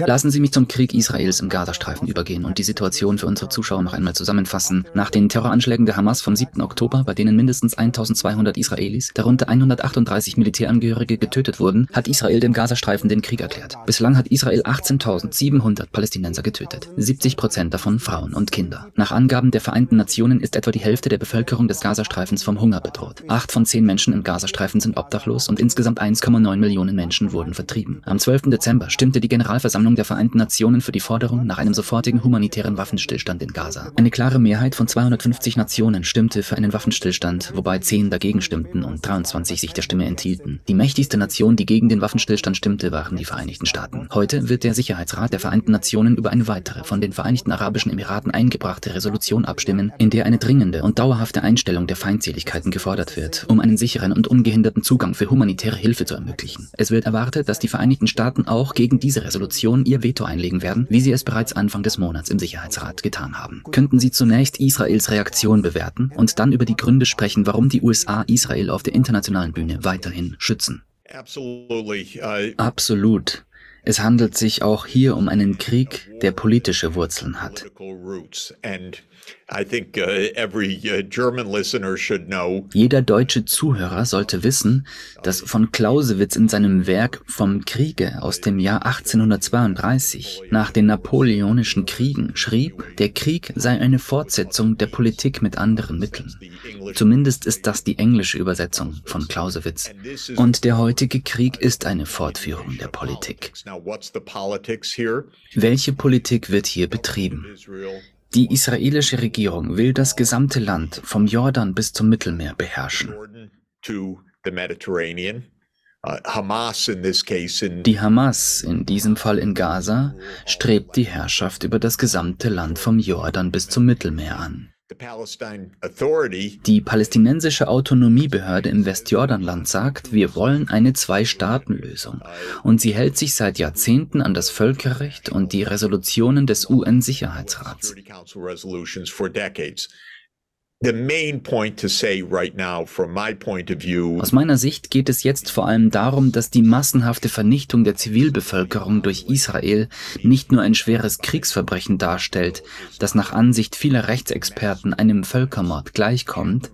Lassen 0.06 0.30
Sie 0.30 0.39
mich 0.39 0.51
zum 0.51 0.68
Krieg 0.68 0.94
Israels 0.94 1.39
im 1.39 1.50
Gazastreifen 1.50 2.08
übergehen 2.08 2.46
und 2.46 2.60
die 2.60 2.63
Situation 2.63 3.18
für 3.18 3.25
unsere 3.25 3.50
Zuschauer 3.50 3.82
noch 3.82 3.94
einmal 3.94 4.13
zusammenfassen. 4.13 4.86
Nach 4.94 5.10
den 5.10 5.27
Terroranschlägen 5.27 5.88
der 5.88 5.98
Hamas 5.98 6.22
vom 6.22 6.36
7. 6.36 6.62
Oktober, 6.62 7.04
bei 7.04 7.16
denen 7.16 7.36
mindestens 7.36 7.77
1200 7.77 8.58
Israelis, 8.58 9.12
darunter 9.16 9.50
138 9.50 10.38
Militärangehörige, 10.38 11.18
getötet 11.18 11.60
wurden, 11.60 11.88
hat 11.94 12.08
Israel 12.08 12.39
dem 12.39 12.54
Gazastreifen 12.54 13.10
den 13.10 13.24
Krieg 13.24 13.42
erklärt. 13.42 13.75
Bislang 13.88 14.18
hat 14.18 14.27
Israel 14.27 14.62
18.700 14.62 15.88
Palästinenser 15.92 16.44
getötet, 16.44 16.89
70 16.96 17.36
Prozent 17.36 17.74
davon 17.74 18.00
Frauen 18.00 18.34
und 18.34 18.51
Kinder. 18.51 18.92
Nach 18.96 19.12
Angaben 19.12 19.50
der 19.50 19.62
Vereinten 19.62 19.98
Nationen 19.98 20.42
ist 20.42 20.56
etwa 20.56 20.72
die 20.72 20.80
Hälfte 20.80 21.10
der 21.10 21.18
Bevölkerung 21.18 21.68
des 21.68 21.82
Gazastreifens 21.82 22.44
vom 22.44 22.62
Hunger 22.62 22.82
bedroht. 22.82 23.24
Acht 23.27 23.51
von 23.51 23.66
zehn 23.66 23.86
Menschen 23.86 24.13
im 24.13 24.24
Gazastreifen 24.24 24.80
sind 24.80 24.98
obdachlos 24.98 25.50
und 25.50 25.60
insgesamt 25.60 26.01
1,9 26.01 26.58
Millionen 26.58 26.96
Menschen 26.96 27.32
wurden 27.32 27.56
vertrieben. 27.56 28.01
Am 28.06 28.20
12. 28.20 28.44
Dezember 28.44 28.92
stimmte 28.92 29.20
die 29.20 29.27
Generalversammlung 29.27 29.87
Versammlung 29.88 29.96
der 29.96 30.06
Vereinten 30.06 30.38
Nationen 30.38 30.82
für 30.82 30.91
die 30.91 31.00
Forderung 31.00 31.46
nach 31.46 31.60
einem 31.60 31.74
sofortigen 31.74 32.22
humanitären 32.24 32.77
Waffenstillstand 32.77 33.41
in 33.41 33.53
Gaza. 33.53 33.91
Eine 33.96 34.12
klare 34.12 34.38
Mehrheit 34.38 34.75
von 34.75 34.88
250 34.88 35.56
Nationen 35.56 36.03
stimmte 36.03 36.44
für 36.44 36.58
einen 36.58 36.74
Waffenstillstand, 36.74 37.53
wobei 37.56 37.79
10 37.79 38.10
dagegen 38.10 38.41
stimmten 38.41 38.84
und 38.84 39.06
23 39.06 39.62
sich 39.62 39.72
der 39.72 39.84
Stimme 39.84 40.06
enthielten. 40.06 40.60
Die 40.67 40.74
mächtigste 40.74 41.17
Nation, 41.17 41.56
die 41.56 41.65
gegen 41.65 41.88
den 41.88 42.01
Waffenstillstand 42.01 42.58
stimmte, 42.58 42.91
waren 42.91 43.15
die 43.15 43.24
Vereinigten 43.24 43.65
Staaten. 43.65 44.10
Heute 44.13 44.50
wird 44.50 44.65
der 44.65 44.74
Sicherheitsrat 44.74 45.32
der 45.32 45.39
Vereinten 45.39 45.72
Nationen 45.72 46.17
über 46.17 46.32
eine 46.32 46.50
weitere 46.50 46.84
von 46.84 47.00
den 47.00 47.13
Vereinigten 47.13 47.53
Arabischen 47.53 47.91
Emiraten 47.91 48.32
eingebrachte 48.32 48.94
Resolution 48.94 49.46
abstimmen, 49.46 49.94
in 50.00 50.10
der 50.10 50.25
eine 50.25 50.38
dringende 50.38 50.84
und 50.84 51.00
dauerhafte 51.00 51.44
Einstellung 51.44 51.88
der 51.88 51.96
Feindseligkeiten 51.96 52.72
gefordert 52.72 53.15
wird, 53.15 53.46
um 53.48 53.62
einen 53.62 53.77
sicheren 53.77 54.12
und 54.12 54.27
ungehinderten 54.27 54.84
Zugang 54.84 55.13
für 55.13 55.29
humanitäre 55.29 55.77
Hilfe 55.77 56.03
zu 56.03 56.15
ermöglichen. 56.15 56.67
Es 56.74 56.91
wird 56.91 57.06
erwartet, 57.06 57.48
dass 57.48 57.60
die 57.60 57.70
Vereinigten 57.70 58.08
Staaten 58.08 58.48
auch 58.48 58.74
gegen 58.74 59.00
diese 59.00 59.24
Resolution 59.24 59.76
Kommission 59.77 59.86
ihr 59.86 60.03
Veto 60.03 60.24
einlegen 60.24 60.62
werden, 60.62 60.88
wie 60.89 61.01
sie 61.01 61.12
es 61.12 61.24
bereits 61.24 61.53
Anfang 61.53 61.84
des 61.84 61.98
Monats 61.98 62.29
im 62.29 62.39
Sicherheitsrat 62.39 63.03
getan 63.03 63.38
haben. 63.38 63.63
Könnten 63.72 64.00
Sie 64.00 64.12
zunächst 64.12 64.60
Israels 64.60 65.12
Reaktion 65.12 65.62
bewerten 65.62 66.12
und 66.15 66.39
dann 66.39 66.51
über 66.51 66.65
die 66.65 66.75
Gründe 66.75 67.05
sprechen, 67.05 67.46
warum 67.46 67.69
die 67.69 67.81
USA 67.81 68.24
Israel 68.24 68.69
auf 68.69 68.84
der 68.84 68.96
internationalen 68.96 69.53
Bühne 69.53 69.84
weiterhin 69.84 70.36
schützen? 70.39 70.84
Absolut. 72.57 73.46
Es 73.84 74.00
handelt 74.01 74.38
sich 74.38 74.63
auch 74.63 74.86
hier 74.86 75.15
um 75.15 75.29
einen 75.29 75.57
Krieg, 75.57 76.10
der 76.22 76.31
politische 76.31 76.96
Wurzeln 76.96 77.41
hat. 77.41 77.65
Uh, 79.50 79.63
uh, 81.00 82.63
Jeder 82.74 83.01
deutsche 83.01 83.46
Zuhörer 83.46 84.05
sollte 84.05 84.43
wissen, 84.43 84.86
dass 85.24 85.39
von 85.39 85.72
Clausewitz 85.72 86.36
in 86.36 86.50
seinem 86.50 86.86
Werk 86.86 87.22
Vom 87.27 87.63
Kriege 87.63 88.22
aus 88.22 88.41
dem 88.41 88.60
Jahr 88.60 88.86
1832 88.86 90.43
nach 90.51 90.72
den 90.72 90.88
Napoleonischen 90.88 91.86
Kriegen 91.86 92.36
schrieb, 92.36 92.84
der 92.98 93.10
Krieg 93.10 93.53
sei 93.55 93.79
eine 93.79 94.00
Fortsetzung 94.00 94.77
der 94.77 94.88
Politik 94.88 95.41
mit 95.41 95.57
anderen 95.57 95.98
Mitteln. 95.98 96.36
Zumindest 96.93 97.46
ist 97.46 97.67
das 97.67 97.86
die 97.86 97.98
englische 98.00 98.38
Übersetzung 98.38 99.00
von 99.05 99.27
Clausewitz. 99.29 99.91
Und 100.36 100.65
der 100.65 100.77
heutige 100.77 101.22
Krieg 101.22 101.57
ist 101.62 101.86
eine 101.86 102.05
Fortführung 102.05 102.77
der 102.77 102.89
Politik. 102.89 103.53
Welche 105.55 105.93
Politik 105.93 106.50
wird 106.51 106.67
hier 106.67 106.89
betrieben? 106.89 107.46
Die 108.34 108.51
israelische 108.51 109.22
Regierung 109.22 109.77
will 109.77 109.93
das 109.93 110.15
gesamte 110.15 110.60
Land 110.60 111.01
vom 111.03 111.27
Jordan 111.27 111.74
bis 111.74 111.93
zum 111.93 112.10
Mittelmeer 112.10 112.53
beherrschen. 112.55 113.13
Die 117.84 118.00
Hamas, 118.00 118.62
in 118.62 118.86
diesem 118.86 119.15
Fall 119.15 119.39
in 119.39 119.53
Gaza, 119.53 120.15
strebt 120.46 120.96
die 120.96 121.05
Herrschaft 121.05 121.63
über 121.63 121.79
das 121.79 121.98
gesamte 121.98 122.50
Land 122.50 122.79
vom 122.79 123.00
Jordan 123.00 123.51
bis 123.51 123.67
zum 123.67 123.86
Mittelmeer 123.86 124.38
an. 124.39 124.74
Die 126.65 126.82
palästinensische 126.82 127.67
Autonomiebehörde 127.67 128.70
im 128.70 128.86
Westjordanland 128.86 129.67
sagt, 129.67 130.13
wir 130.13 130.34
wollen 130.34 130.70
eine 130.70 130.94
Zwei-Staaten-Lösung. 130.94 132.22
Und 132.63 132.79
sie 132.79 132.94
hält 132.94 133.17
sich 133.17 133.36
seit 133.36 133.60
Jahrzehnten 133.60 134.22
an 134.22 134.34
das 134.34 134.50
Völkerrecht 134.50 135.29
und 135.29 135.51
die 135.51 135.63
Resolutionen 135.63 136.48
des 136.48 136.70
UN-Sicherheitsrats. 136.70 137.96
Aus 144.22 144.31
meiner 144.31 144.57
Sicht 144.57 144.91
geht 144.91 145.10
es 145.10 145.24
jetzt 145.24 145.50
vor 145.50 145.67
allem 145.67 145.89
darum, 145.89 146.31
dass 146.31 146.51
die 146.51 146.62
massenhafte 146.62 147.29
Vernichtung 147.29 147.84
der 147.84 147.96
Zivilbevölkerung 147.96 149.01
durch 149.01 149.25
Israel 149.27 149.89
nicht 150.22 150.51
nur 150.51 150.62
ein 150.62 150.75
schweres 150.75 151.17
Kriegsverbrechen 151.17 151.98
darstellt, 151.98 152.62
das 153.00 153.15
nach 153.15 153.34
Ansicht 153.34 153.75
vieler 153.75 154.07
Rechtsexperten 154.07 154.93
einem 154.93 155.24
Völkermord 155.24 155.96
gleichkommt, 155.96 156.69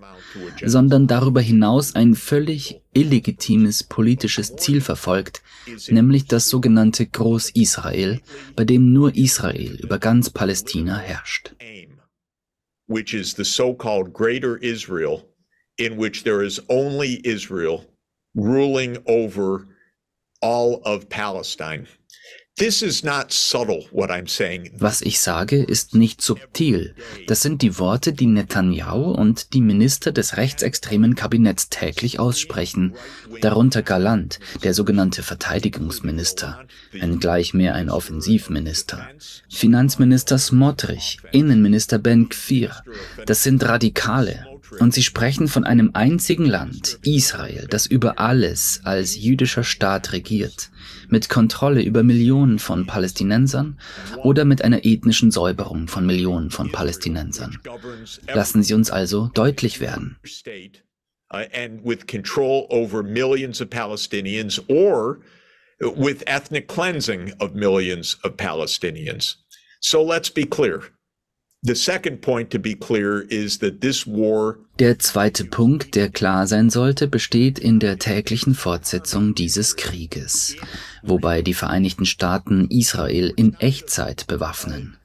sondern 0.62 1.06
darüber 1.06 1.40
hinaus 1.40 1.94
ein 1.94 2.14
völlig 2.14 2.82
illegitimes 2.92 3.84
politisches 3.84 4.54
Ziel 4.56 4.82
verfolgt, 4.82 5.42
nämlich 5.88 6.26
das 6.26 6.50
sogenannte 6.50 7.06
Groß-Israel, 7.06 8.20
bei 8.54 8.66
dem 8.66 8.92
nur 8.92 9.16
Israel 9.16 9.78
über 9.82 9.98
ganz 9.98 10.28
Palästina 10.28 10.98
herrscht 10.98 11.54
which 12.94 13.12
is 13.12 13.34
the 13.34 13.44
so 13.44 13.74
called 13.74 14.12
Greater 14.12 14.56
Israel, 14.58 15.26
in 15.78 15.96
which 15.96 16.22
there 16.22 16.44
is 16.44 16.60
only 16.68 17.20
Israel 17.26 17.84
ruling 18.36 18.96
over 19.08 19.66
all 20.40 20.80
of 20.84 21.08
Palestine. 21.08 21.88
Was 24.78 25.02
ich 25.02 25.18
sage, 25.18 25.60
ist 25.60 25.96
nicht 25.96 26.22
subtil. 26.22 26.94
Das 27.26 27.42
sind 27.42 27.62
die 27.62 27.80
Worte, 27.80 28.12
die 28.12 28.26
Netanyahu 28.26 29.10
und 29.10 29.54
die 29.54 29.60
Minister 29.60 30.12
des 30.12 30.36
rechtsextremen 30.36 31.16
Kabinetts 31.16 31.68
täglich 31.68 32.20
aussprechen, 32.20 32.94
darunter 33.40 33.82
Galant, 33.82 34.38
der 34.62 34.72
sogenannte 34.72 35.24
Verteidigungsminister, 35.24 36.64
wenngleich 36.92 37.54
mehr 37.54 37.74
ein 37.74 37.90
Offensivminister, 37.90 39.08
Finanzminister 39.50 40.38
Smotrich, 40.38 41.18
Innenminister 41.32 41.98
Ben 41.98 42.28
Kfir, 42.28 42.70
das 43.26 43.42
sind 43.42 43.64
Radikale, 43.64 44.46
und 44.78 44.94
sie 44.94 45.02
sprechen 45.02 45.48
von 45.48 45.64
einem 45.64 45.90
einzigen 45.94 46.46
Land, 46.46 46.98
Israel, 47.02 47.66
das 47.68 47.86
über 47.86 48.18
alles 48.20 48.80
als 48.84 49.16
jüdischer 49.16 49.64
Staat 49.64 50.12
regiert, 50.12 50.70
mit 51.14 51.28
Kontrolle 51.28 51.80
über 51.80 52.02
Millionen 52.02 52.58
von 52.58 52.86
Palästinensern 52.86 53.78
oder 54.24 54.44
mit 54.44 54.62
einer 54.62 54.84
ethnischen 54.84 55.30
Säuberung 55.30 55.86
von 55.86 56.04
Millionen 56.04 56.50
von 56.50 56.72
Palästinensern. 56.72 57.60
Lassen 58.34 58.64
Sie 58.64 58.74
uns 58.74 58.90
also 58.90 59.30
deutlich 59.32 59.80
werden. 59.80 60.16
So 69.80 70.02
let's 70.02 70.30
be 70.30 70.46
clear. 70.46 70.80
Der 74.78 74.98
zweite 74.98 75.44
Punkt, 75.46 75.94
der 75.94 76.10
klar 76.10 76.46
sein 76.46 76.68
sollte, 76.68 77.08
besteht 77.08 77.58
in 77.58 77.80
der 77.80 77.98
täglichen 77.98 78.54
Fortsetzung 78.54 79.34
dieses 79.34 79.76
Krieges, 79.76 80.56
wobei 81.02 81.40
die 81.40 81.54
Vereinigten 81.54 82.04
Staaten 82.04 82.68
Israel 82.68 83.32
in 83.34 83.54
Echtzeit 83.60 84.26
bewaffnen. 84.26 84.98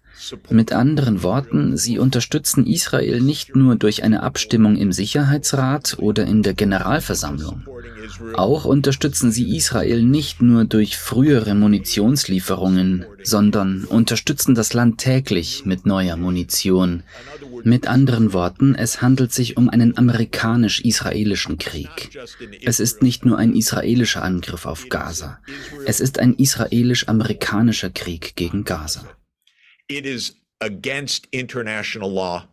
Mit 0.49 0.73
anderen 0.73 1.23
Worten, 1.23 1.77
sie 1.77 1.99
unterstützen 1.99 2.65
Israel 2.65 3.21
nicht 3.21 3.55
nur 3.55 3.75
durch 3.75 4.03
eine 4.03 4.23
Abstimmung 4.23 4.75
im 4.75 4.91
Sicherheitsrat 4.91 5.97
oder 5.99 6.25
in 6.25 6.43
der 6.43 6.53
Generalversammlung. 6.53 7.63
Auch 8.33 8.65
unterstützen 8.65 9.31
sie 9.31 9.55
Israel 9.55 10.03
nicht 10.03 10.41
nur 10.41 10.65
durch 10.65 10.97
frühere 10.97 11.55
Munitionslieferungen, 11.55 13.05
sondern 13.23 13.85
unterstützen 13.85 14.55
das 14.55 14.73
Land 14.73 14.99
täglich 14.99 15.65
mit 15.65 15.85
neuer 15.85 16.17
Munition. 16.17 17.03
Mit 17.63 17.87
anderen 17.87 18.33
Worten, 18.33 18.75
es 18.75 19.01
handelt 19.01 19.33
sich 19.33 19.57
um 19.57 19.69
einen 19.69 19.97
amerikanisch-israelischen 19.97 21.57
Krieg. 21.57 22.09
Es 22.63 22.79
ist 22.79 23.01
nicht 23.01 23.25
nur 23.25 23.37
ein 23.37 23.53
israelischer 23.53 24.23
Angriff 24.23 24.65
auf 24.65 24.89
Gaza, 24.89 25.39
es 25.85 25.99
ist 25.99 26.19
ein 26.19 26.33
israelisch-amerikanischer 26.35 27.89
Krieg 27.89 28.35
gegen 28.35 28.63
Gaza. 28.63 29.05
It 29.91 30.05
is 30.05 30.35
against 30.59 31.27
international 31.31 32.11
law 32.11 32.43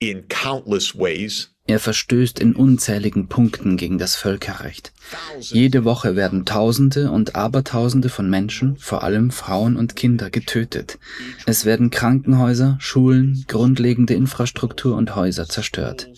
in 0.00 0.26
countless 0.28 0.98
ways. 0.98 1.50
Er 1.68 1.78
verstößt 1.78 2.40
in 2.40 2.56
unzähligen 2.56 3.28
Punkten 3.28 3.76
gegen 3.76 3.98
das 3.98 4.16
Völkerrecht. 4.16 4.92
Jede 5.38 5.84
Woche 5.84 6.16
werden 6.16 6.44
Tausende 6.44 7.12
und 7.12 7.36
Abertausende 7.36 8.08
von 8.08 8.28
Menschen, 8.28 8.76
vor 8.76 9.04
allem 9.04 9.30
Frauen 9.30 9.76
und 9.76 9.94
Kinder, 9.94 10.30
getötet. 10.30 10.98
Es 11.46 11.64
werden 11.64 11.90
Krankenhäuser, 11.90 12.76
Schulen, 12.80 13.44
grundlegende 13.46 14.14
Infrastruktur 14.14 14.96
und 14.96 15.14
Häuser 15.14 15.46
zerstört. 15.46 16.08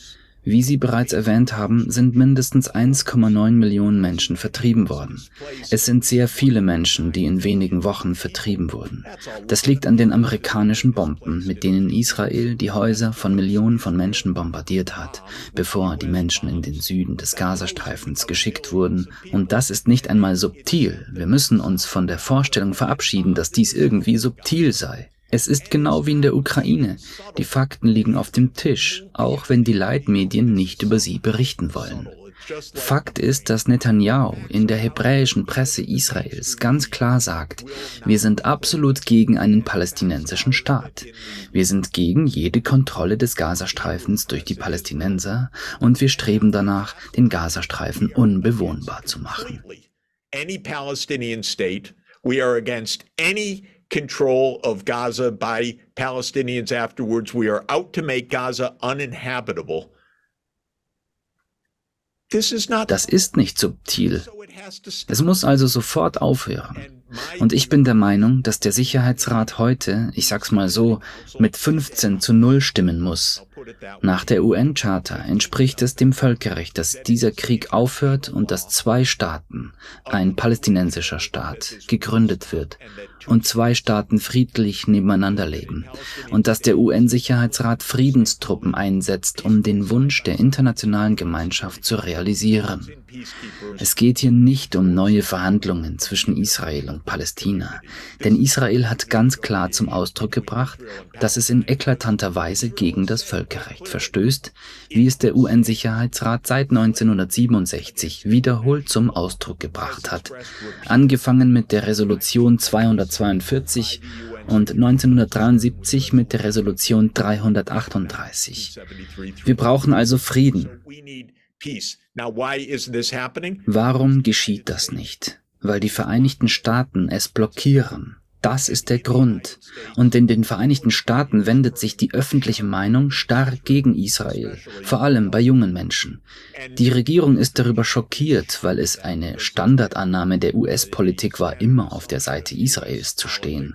Wie 0.44 0.62
Sie 0.62 0.76
bereits 0.76 1.12
erwähnt 1.12 1.56
haben, 1.56 1.88
sind 1.88 2.16
mindestens 2.16 2.68
1,9 2.68 3.52
Millionen 3.52 4.00
Menschen 4.00 4.36
vertrieben 4.36 4.88
worden. 4.88 5.22
Es 5.70 5.84
sind 5.84 6.04
sehr 6.04 6.26
viele 6.26 6.60
Menschen, 6.60 7.12
die 7.12 7.26
in 7.26 7.44
wenigen 7.44 7.84
Wochen 7.84 8.16
vertrieben 8.16 8.72
wurden. 8.72 9.04
Das 9.46 9.66
liegt 9.66 9.86
an 9.86 9.96
den 9.96 10.12
amerikanischen 10.12 10.94
Bomben, 10.94 11.46
mit 11.46 11.62
denen 11.62 11.90
Israel 11.90 12.56
die 12.56 12.72
Häuser 12.72 13.12
von 13.12 13.36
Millionen 13.36 13.78
von 13.78 13.96
Menschen 13.96 14.34
bombardiert 14.34 14.96
hat, 14.96 15.22
bevor 15.54 15.96
die 15.96 16.08
Menschen 16.08 16.48
in 16.48 16.60
den 16.60 16.80
Süden 16.80 17.16
des 17.16 17.36
Gazastreifens 17.36 18.26
geschickt 18.26 18.72
wurden. 18.72 19.06
Und 19.30 19.52
das 19.52 19.70
ist 19.70 19.86
nicht 19.86 20.10
einmal 20.10 20.34
subtil. 20.34 21.06
Wir 21.12 21.28
müssen 21.28 21.60
uns 21.60 21.84
von 21.84 22.08
der 22.08 22.18
Vorstellung 22.18 22.74
verabschieden, 22.74 23.34
dass 23.34 23.52
dies 23.52 23.72
irgendwie 23.74 24.16
subtil 24.16 24.72
sei. 24.72 25.11
Es 25.34 25.48
ist 25.48 25.70
genau 25.70 26.04
wie 26.06 26.12
in 26.12 26.20
der 26.20 26.36
Ukraine. 26.36 26.98
Die 27.38 27.44
Fakten 27.44 27.88
liegen 27.88 28.16
auf 28.16 28.30
dem 28.30 28.52
Tisch, 28.52 29.04
auch 29.14 29.48
wenn 29.48 29.64
die 29.64 29.72
Leitmedien 29.72 30.52
nicht 30.52 30.82
über 30.82 30.98
sie 30.98 31.18
berichten 31.18 31.74
wollen. 31.74 32.06
Fakt 32.74 33.18
ist, 33.18 33.48
dass 33.48 33.66
Netanyahu 33.66 34.36
in 34.50 34.66
der 34.66 34.76
hebräischen 34.76 35.46
Presse 35.46 35.80
Israels 35.80 36.58
ganz 36.58 36.90
klar 36.90 37.18
sagt, 37.18 37.64
wir 38.04 38.18
sind 38.18 38.44
absolut 38.44 39.06
gegen 39.06 39.38
einen 39.38 39.64
palästinensischen 39.64 40.52
Staat. 40.52 41.06
Wir 41.50 41.64
sind 41.64 41.94
gegen 41.94 42.26
jede 42.26 42.60
Kontrolle 42.60 43.16
des 43.16 43.34
Gazastreifens 43.34 44.26
durch 44.26 44.44
die 44.44 44.54
Palästinenser 44.54 45.50
und 45.80 46.02
wir 46.02 46.10
streben 46.10 46.52
danach, 46.52 46.94
den 47.16 47.30
Gazastreifen 47.30 48.12
unbewohnbar 48.12 49.04
zu 49.06 49.18
machen. 49.20 49.64
Any 50.34 50.58
Palestinian 50.58 51.42
state, 51.42 51.94
we 52.22 52.42
are 52.44 52.56
against 52.56 53.06
any 53.18 53.64
control 53.92 54.58
of 54.64 54.84
Gaza 54.84 55.30
by 55.30 55.78
Palestinians 55.94 56.72
afterwards. 56.72 57.32
We 57.34 57.48
are 57.48 57.64
out 57.68 57.92
to 57.92 58.02
make 58.02 58.28
Gaza 58.28 58.74
uninhabitable. 58.80 59.90
Das 62.30 63.04
ist 63.04 63.36
nicht 63.36 63.58
subtil. 63.58 64.22
Es 65.08 65.22
muss 65.22 65.44
also 65.44 65.66
sofort 65.66 66.22
aufhören. 66.22 67.02
Und 67.40 67.52
ich 67.52 67.68
bin 67.68 67.84
der 67.84 67.92
Meinung, 67.92 68.42
dass 68.42 68.58
der 68.58 68.72
Sicherheitsrat 68.72 69.58
heute, 69.58 70.10
ich 70.14 70.28
sag's 70.28 70.50
mal 70.50 70.70
so, 70.70 71.00
mit 71.38 71.58
15 71.58 72.20
zu 72.20 72.32
0 72.32 72.62
stimmen 72.62 73.00
muss. 73.00 73.42
Nach 74.00 74.24
der 74.24 74.44
UN-Charta 74.44 75.16
entspricht 75.16 75.82
es 75.82 75.94
dem 75.94 76.14
Völkerrecht, 76.14 76.78
dass 76.78 77.02
dieser 77.02 77.32
Krieg 77.32 77.72
aufhört 77.74 78.30
und 78.30 78.50
dass 78.50 78.68
zwei 78.68 79.04
Staaten, 79.04 79.74
ein 80.04 80.34
palästinensischer 80.34 81.20
Staat, 81.20 81.80
gegründet 81.86 82.50
wird 82.50 82.78
und 83.26 83.46
zwei 83.46 83.74
Staaten 83.74 84.18
friedlich 84.18 84.86
nebeneinander 84.86 85.46
leben. 85.46 85.86
Und 86.30 86.46
dass 86.46 86.60
der 86.60 86.78
UN-Sicherheitsrat 86.78 87.82
Friedenstruppen 87.82 88.74
einsetzt, 88.74 89.44
um 89.44 89.62
den 89.62 89.90
Wunsch 89.90 90.22
der 90.22 90.38
internationalen 90.38 91.16
Gemeinschaft 91.16 91.84
zu 91.84 91.96
realisieren. 91.96 92.88
Es 93.78 93.94
geht 93.94 94.20
hier 94.20 94.30
nicht 94.30 94.74
um 94.74 94.94
neue 94.94 95.22
Verhandlungen 95.22 95.98
zwischen 95.98 96.36
Israel 96.36 96.88
und 96.88 97.04
Palästina, 97.04 97.80
denn 98.24 98.40
Israel 98.40 98.88
hat 98.88 99.10
ganz 99.10 99.40
klar 99.40 99.70
zum 99.70 99.88
Ausdruck 99.88 100.32
gebracht, 100.32 100.78
dass 101.20 101.36
es 101.36 101.50
in 101.50 101.66
eklatanter 101.68 102.34
Weise 102.34 102.70
gegen 102.70 103.06
das 103.06 103.22
Völkerrecht 103.22 103.86
verstößt, 103.86 104.52
wie 104.88 105.06
es 105.06 105.18
der 105.18 105.36
UN-Sicherheitsrat 105.36 106.46
seit 106.46 106.70
1967 106.70 108.30
wiederholt 108.30 108.88
zum 108.88 109.10
Ausdruck 109.10 109.60
gebracht 109.60 110.10
hat, 110.10 110.32
angefangen 110.86 111.52
mit 111.52 111.72
der 111.72 111.86
Resolution 111.86 112.58
242 113.12 114.00
und 114.46 114.72
1973 114.72 116.12
mit 116.12 116.32
der 116.32 116.44
Resolution 116.44 117.12
338. 117.14 118.78
Wir 119.44 119.56
brauchen 119.56 119.94
also 119.94 120.18
Frieden. 120.18 120.68
Warum 123.66 124.22
geschieht 124.22 124.68
das 124.68 124.92
nicht? 124.92 125.40
Weil 125.60 125.80
die 125.80 125.88
Vereinigten 125.88 126.48
Staaten 126.48 127.08
es 127.08 127.28
blockieren. 127.28 128.16
Das 128.42 128.68
ist 128.68 128.90
der 128.90 128.98
Grund. 128.98 129.60
Und 129.94 130.16
in 130.16 130.26
den 130.26 130.42
Vereinigten 130.42 130.90
Staaten 130.90 131.46
wendet 131.46 131.78
sich 131.78 131.96
die 131.96 132.12
öffentliche 132.12 132.64
Meinung 132.64 133.12
stark 133.12 133.64
gegen 133.64 133.94
Israel, 133.94 134.58
vor 134.82 135.00
allem 135.00 135.30
bei 135.30 135.40
jungen 135.40 135.72
Menschen. 135.72 136.20
Die 136.76 136.88
Regierung 136.88 137.38
ist 137.38 137.60
darüber 137.60 137.84
schockiert, 137.84 138.62
weil 138.62 138.80
es 138.80 138.98
eine 138.98 139.38
Standardannahme 139.38 140.38
der 140.38 140.54
US-Politik 140.56 141.38
war, 141.38 141.60
immer 141.60 141.92
auf 141.92 142.08
der 142.08 142.20
Seite 142.20 142.56
Israels 142.56 143.14
zu 143.14 143.28
stehen. 143.28 143.74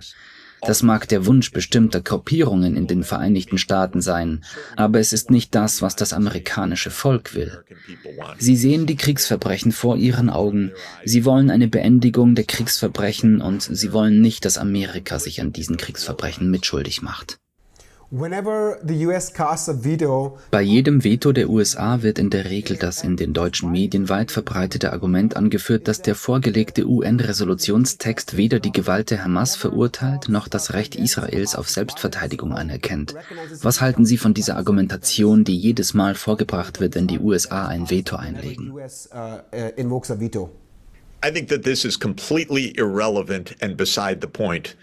Das 0.62 0.82
mag 0.82 1.08
der 1.08 1.26
Wunsch 1.26 1.52
bestimmter 1.52 2.00
Gruppierungen 2.00 2.76
in 2.76 2.86
den 2.86 3.04
Vereinigten 3.04 3.58
Staaten 3.58 4.00
sein, 4.00 4.44
aber 4.76 4.98
es 4.98 5.12
ist 5.12 5.30
nicht 5.30 5.54
das, 5.54 5.82
was 5.82 5.96
das 5.96 6.12
amerikanische 6.12 6.90
Volk 6.90 7.34
will. 7.34 7.64
Sie 8.38 8.56
sehen 8.56 8.86
die 8.86 8.96
Kriegsverbrechen 8.96 9.72
vor 9.72 9.96
ihren 9.96 10.30
Augen, 10.30 10.72
sie 11.04 11.24
wollen 11.24 11.50
eine 11.50 11.68
Beendigung 11.68 12.34
der 12.34 12.44
Kriegsverbrechen 12.44 13.40
und 13.40 13.62
sie 13.62 13.92
wollen 13.92 14.20
nicht, 14.20 14.44
dass 14.44 14.58
Amerika 14.58 15.18
sich 15.18 15.40
an 15.40 15.52
diesen 15.52 15.76
Kriegsverbrechen 15.76 16.50
mitschuldig 16.50 17.02
macht. 17.02 17.38
Bei 20.50 20.62
jedem 20.62 21.04
Veto 21.04 21.32
der 21.32 21.50
USA 21.50 22.02
wird 22.02 22.18
in 22.18 22.30
der 22.30 22.46
Regel 22.46 22.78
das 22.78 23.04
in 23.04 23.18
den 23.18 23.34
deutschen 23.34 23.70
Medien 23.70 24.08
weit 24.08 24.30
verbreitete 24.32 24.94
Argument 24.94 25.36
angeführt, 25.36 25.88
dass 25.88 26.00
der 26.00 26.14
vorgelegte 26.14 26.86
UN-Resolutionstext 26.88 28.38
weder 28.38 28.60
die 28.60 28.72
Gewalt 28.72 29.10
der 29.10 29.24
Hamas 29.24 29.56
verurteilt 29.56 30.30
noch 30.30 30.48
das 30.48 30.72
Recht 30.72 30.96
Israels 30.96 31.54
auf 31.54 31.68
Selbstverteidigung 31.68 32.54
anerkennt. 32.54 33.14
Was 33.60 33.82
halten 33.82 34.06
Sie 34.06 34.16
von 34.16 34.32
dieser 34.32 34.56
Argumentation, 34.56 35.44
die 35.44 35.58
jedes 35.58 35.92
Mal 35.92 36.14
vorgebracht 36.14 36.80
wird, 36.80 36.94
wenn 36.94 37.08
die 37.08 37.18
USA 37.18 37.66
ein 37.66 37.90
Veto 37.90 38.16
einlegen? 38.16 38.72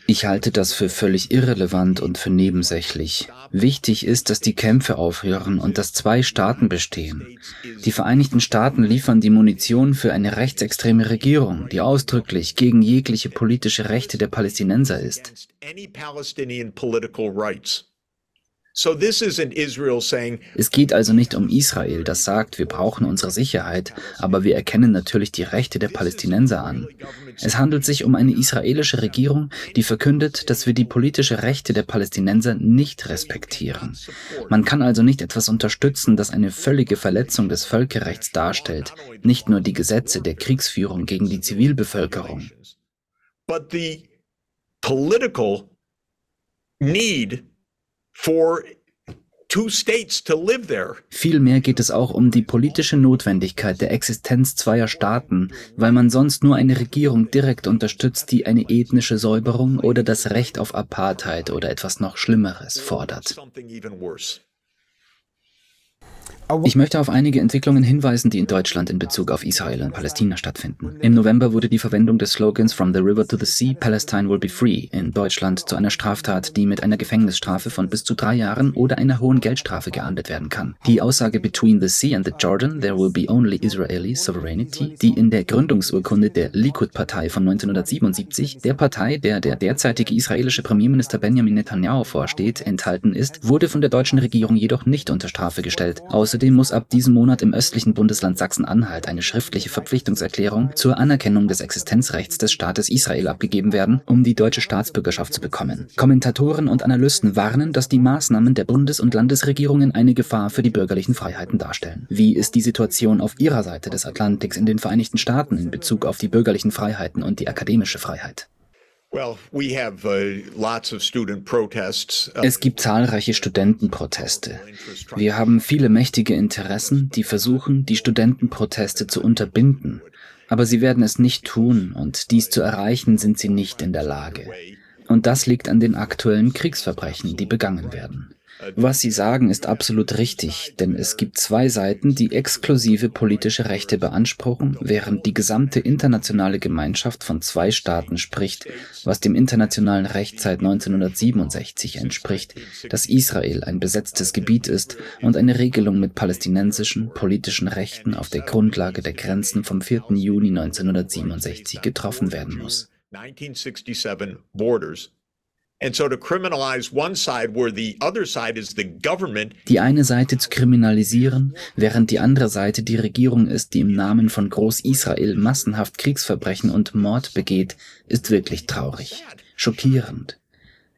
Ich 0.06 0.26
halte 0.26 0.52
das 0.52 0.74
für 0.74 0.89
völlig 0.89 1.32
irrelevant 1.32 2.02
und 2.02 2.17
für 2.17 2.30
nebensächlich. 2.30 3.30
Wichtig 3.52 4.06
ist, 4.06 4.30
dass 4.30 4.41
die 4.41 4.54
Kämpfe 4.54 4.98
aufhören 4.98 5.60
und 5.60 5.78
dass 5.78 5.93
zwei 5.93 6.24
Staaten 6.24 6.67
bestehen. 6.67 7.39
Die 7.86 7.91
Vereinigten 7.93 8.41
Staaten 8.41 8.84
liefern 8.84 9.21
die 9.21 9.30
Munition 9.30 9.93
für 9.93 10.12
eine 10.12 10.36
rechtsextreme 10.36 11.10
Regierung, 11.10 11.69
die 11.69 11.80
ausdrücklich 11.80 12.56
gegen 12.56 12.82
jegliche 12.82 13.30
politische 13.30 13.88
Rechte 13.88 14.17
der 14.17 14.28
Palästinenser 14.28 15.00
ist. 15.00 15.48
Es 18.77 20.69
geht 20.69 20.91
also 20.91 21.13
nicht 21.13 21.33
um 21.33 21.47
Israel, 21.47 22.03
das 22.03 22.25
sagt, 22.25 22.59
wir 22.59 22.65
brauchen 22.65 23.05
unsere 23.05 23.31
Sicherheit, 23.31 23.93
aber 24.17 24.43
wir 24.43 24.55
erkennen 24.55 24.91
natürlich 24.91 25.31
die 25.31 25.43
Rechte 25.43 25.79
der 25.79 25.88
Palästinenser 25.88 26.61
an. 26.61 26.89
Es 27.38 27.57
handelt 27.57 27.85
sich 27.85 28.03
um 28.03 28.15
eine 28.15 28.33
israelische 28.33 29.01
Regierung, 29.01 29.49
die 29.77 29.83
verkündet, 29.83 30.49
dass 30.49 30.65
wir 30.65 30.73
die 30.73 30.83
politische 30.83 31.41
Rechte 31.41 31.71
der 31.71 31.83
Palästinenser 31.83 32.55
nicht 32.55 33.07
respektieren. 33.07 33.97
Man 34.49 34.65
kann 34.65 34.81
also 34.81 35.03
nicht 35.03 35.21
etwas 35.21 35.47
unterstützen, 35.47 36.17
das 36.17 36.31
eine 36.31 36.51
völlige 36.51 36.97
Verletzung 36.97 37.47
des 37.47 37.63
Völkerrechts 37.63 38.33
darstellt, 38.33 38.93
nicht 39.23 39.47
nur 39.47 39.61
die 39.61 39.73
Gesetze 39.73 40.21
der 40.21 40.35
Kriegsführung 40.35 41.05
gegen 41.05 41.29
die 41.29 41.39
Zivilbevölkerung. 41.39 42.51
But 43.47 43.71
the 43.71 44.09
political 44.81 45.69
need 46.79 47.54
Vielmehr 51.10 51.62
geht 51.62 51.80
es 51.80 51.91
auch 51.91 52.12
um 52.12 52.32
die 52.32 52.41
politische 52.41 52.97
Notwendigkeit 52.97 53.80
der 53.80 53.91
Existenz 53.91 54.56
zweier 54.56 54.88
Staaten, 54.88 55.51
weil 55.78 55.91
man 55.91 56.10
sonst 56.10 56.43
nur 56.43 56.56
eine 56.56 56.80
Regierung 56.80 57.30
direkt 57.30 57.67
unterstützt, 57.67 58.32
die 58.32 58.45
eine 58.45 58.65
ethnische 58.69 59.17
Säuberung 59.17 59.80
oder 59.80 60.04
das 60.04 60.32
Recht 60.32 60.60
auf 60.60 60.75
Apartheid 60.75 61.51
oder 61.51 61.69
etwas 61.69 61.99
noch 61.99 62.17
Schlimmeres 62.17 62.80
fordert. 62.80 63.36
Ich 66.63 66.75
möchte 66.75 66.99
auf 66.99 67.10
einige 67.10 67.39
Entwicklungen 67.39 67.84
hinweisen, 67.84 68.29
die 68.29 68.38
in 68.38 68.45
Deutschland 68.45 68.89
in 68.91 68.99
Bezug 68.99 69.31
auf 69.31 69.43
Israel 69.43 69.81
und 69.81 69.93
Palästina 69.93 70.38
stattfinden. 70.38 70.95
Im 71.01 71.13
November 71.13 71.53
wurde 71.53 71.69
die 71.69 71.79
Verwendung 71.79 72.19
des 72.19 72.34
Slogans 72.34 72.71
From 72.71 72.93
the 72.93 72.99
River 72.99 73.27
to 73.27 73.36
the 73.38 73.45
Sea, 73.45 73.73
Palestine 73.73 74.29
will 74.29 74.38
be 74.38 74.49
free 74.49 74.88
in 74.91 75.12
Deutschland 75.12 75.67
zu 75.67 75.75
einer 75.75 75.89
Straftat, 75.89 76.55
die 76.55 76.67
mit 76.67 76.84
einer 76.84 76.97
Gefängnisstrafe 76.97 77.71
von 77.71 77.89
bis 77.89 78.03
zu 78.03 78.13
drei 78.13 78.36
Jahren 78.36 78.73
oder 78.73 78.99
einer 78.99 79.19
hohen 79.19 79.39
Geldstrafe 79.39 79.89
geahndet 79.89 80.29
werden 80.29 80.49
kann. 80.49 80.75
Die 80.86 81.01
Aussage 81.01 81.39
Between 81.39 81.81
the 81.81 81.88
Sea 81.88 82.15
and 82.15 82.25
the 82.25 82.34
Jordan, 82.38 82.79
there 82.79 82.97
will 82.97 83.12
be 83.12 83.25
only 83.27 83.58
Israeli 83.58 84.15
sovereignty, 84.15 84.95
die 85.01 85.13
in 85.13 85.31
der 85.31 85.45
Gründungsurkunde 85.45 86.29
der 86.29 86.49
Likud-Partei 86.53 87.29
von 87.29 87.43
1977, 87.43 88.60
der 88.60 88.75
Partei, 88.75 89.17
der 89.17 89.39
der 89.41 89.55
derzeitige 89.55 90.13
israelische 90.13 90.62
Premierminister 90.62 91.17
Benjamin 91.17 91.55
Netanyahu 91.55 92.03
vorsteht, 92.03 92.62
enthalten 92.62 93.13
ist, 93.13 93.47
wurde 93.47 93.67
von 93.67 93.81
der 93.81 93.89
deutschen 93.89 94.19
Regierung 94.19 94.55
jedoch 94.55 94.86
nicht 94.86 95.10
unter 95.10 95.27
Strafe 95.27 95.63
gestellt. 95.63 96.03
Außer 96.10 96.35
Außerdem 96.36 96.54
muss 96.54 96.74
ab 96.74 96.89
diesem 96.89 97.13
Monat 97.13 97.41
im 97.43 97.54
östlichen 97.54 97.93
Bundesland 97.93 98.38
Sachsen-Anhalt 98.38 99.08
eine 99.08 99.21
schriftliche 99.21 99.69
Verpflichtungserklärung 99.69 100.71
zur 100.76 100.98
Anerkennung 100.98 101.48
des 101.48 101.62
Existenzrechts 101.62 102.38
des 102.38 102.52
Staates 102.52 102.89
Israel 102.89 103.30
abgegeben 103.30 103.71
werden, 103.71 104.02
um 104.06 104.26
die 104.26 104.36
deutsche 104.36 104.60
Staatsbürgerschaft 104.60 105.34
zu 105.34 105.39
bekommen. 105.39 105.88
Kommentatoren 105.95 106.67
und 106.67 106.84
Analysten 106.84 107.38
warnen, 107.38 107.71
dass 107.71 107.88
die 107.88 108.00
Maßnahmen 108.00 108.54
der 108.54 108.65
Bundes- 108.65 109.00
und 109.00 109.13
Landesregierungen 109.13 109.95
eine 109.95 110.13
Gefahr 110.13 110.50
für 110.50 110.62
die 110.62 110.71
bürgerlichen 110.71 111.15
Freiheiten 111.15 111.58
darstellen. 111.58 112.06
Wie 112.10 112.36
ist 112.36 112.56
die 112.56 112.62
Situation 112.62 113.21
auf 113.21 113.39
Ihrer 113.39 113.63
Seite 113.63 113.89
des 113.89 114.06
Atlantiks 114.06 114.58
in 114.58 114.65
den 114.65 114.80
Vereinigten 114.80 115.17
Staaten 115.17 115.58
in 115.58 115.71
Bezug 115.71 116.06
auf 116.06 116.17
die 116.17 116.28
bürgerlichen 116.28 116.71
Freiheiten 116.71 117.24
und 117.24 117.39
die 117.39 117.48
akademische 117.48 117.98
Freiheit? 117.98 118.50
Uh, 119.15 119.38
es 122.43 122.60
gibt 122.60 122.80
zahlreiche 122.82 123.34
Studentenproteste. 123.34 124.60
Wir 125.15 125.38
haben 125.38 125.62
viele 125.62 125.88
mächtige 125.88 126.34
Interessen, 126.36 127.10
die 127.15 127.23
versuchen, 127.23 127.86
die 127.86 127.95
Studentenproteste 127.95 129.08
zu 129.08 129.23
unterbinden. 129.23 130.01
Aber 130.49 130.65
sie 130.65 130.82
werden 130.82 131.01
es 131.01 131.17
nicht 131.17 131.45
tun 131.45 131.93
und 131.93 132.30
dies 132.32 132.49
zu 132.49 132.62
erreichen 132.62 133.17
sind 133.17 133.39
sie 133.39 133.49
nicht 133.49 133.82
in 133.82 133.93
der 133.93 134.04
Lage. 134.04 134.47
Und 135.08 135.25
das 135.28 135.45
liegt 135.45 135.69
an 135.69 135.80
den 135.80 135.95
aktuellen 135.95 136.51
Kriegsverbrechen, 136.54 137.38
die 137.38 137.45
begangen 137.45 137.93
werden. 137.93 138.35
Was 138.75 138.99
Sie 139.01 139.11
sagen, 139.11 139.49
ist 139.49 139.65
absolut 139.65 140.17
richtig, 140.17 140.75
denn 140.79 140.95
es 140.95 141.17
gibt 141.17 141.37
zwei 141.37 141.67
Seiten, 141.67 142.15
die 142.15 142.31
exklusive 142.31 143.09
politische 143.09 143.69
Rechte 143.69 143.97
beanspruchen, 143.97 144.77
während 144.79 145.25
die 145.25 145.33
gesamte 145.33 145.81
internationale 145.81 146.59
Gemeinschaft 146.59 147.23
von 147.23 147.41
zwei 147.41 147.71
Staaten 147.71 148.17
spricht, 148.17 148.67
was 149.03 149.19
dem 149.19 149.35
internationalen 149.35 150.05
Recht 150.05 150.39
seit 150.39 150.59
1967 150.59 151.97
entspricht, 151.97 152.55
dass 152.89 153.07
Israel 153.07 153.63
ein 153.65 153.79
besetztes 153.79 154.31
Gebiet 154.31 154.67
ist 154.67 154.97
und 155.21 155.35
eine 155.35 155.59
Regelung 155.59 155.99
mit 155.99 156.15
palästinensischen 156.15 157.09
politischen 157.13 157.67
Rechten 157.67 158.13
auf 158.13 158.29
der 158.29 158.41
Grundlage 158.41 159.01
der 159.01 159.13
Grenzen 159.13 159.65
vom 159.65 159.81
4. 159.81 160.05
Juni 160.11 160.49
1967 160.49 161.81
getroffen 161.81 162.31
werden 162.31 162.57
muss. 162.57 162.89
1967 163.11 164.37
borders 164.53 165.11
die 169.67 169.81
eine 169.81 170.05
Seite 170.05 170.38
zu 170.38 170.49
kriminalisieren, 170.49 171.55
während 171.75 172.11
die 172.11 172.19
andere 172.19 172.47
Seite 172.47 172.81
die 172.81 172.95
Regierung 172.95 173.47
ist, 173.47 173.73
die 173.73 173.81
im 173.81 173.91
Namen 173.91 174.29
von 174.29 174.49
Groß-Israel 174.49 175.35
massenhaft 175.35 175.97
Kriegsverbrechen 175.97 176.69
und 176.69 176.95
Mord 176.95 177.33
begeht, 177.33 177.75
ist 178.07 178.31
wirklich 178.31 178.67
traurig, 178.67 179.25
schockierend. 179.57 180.39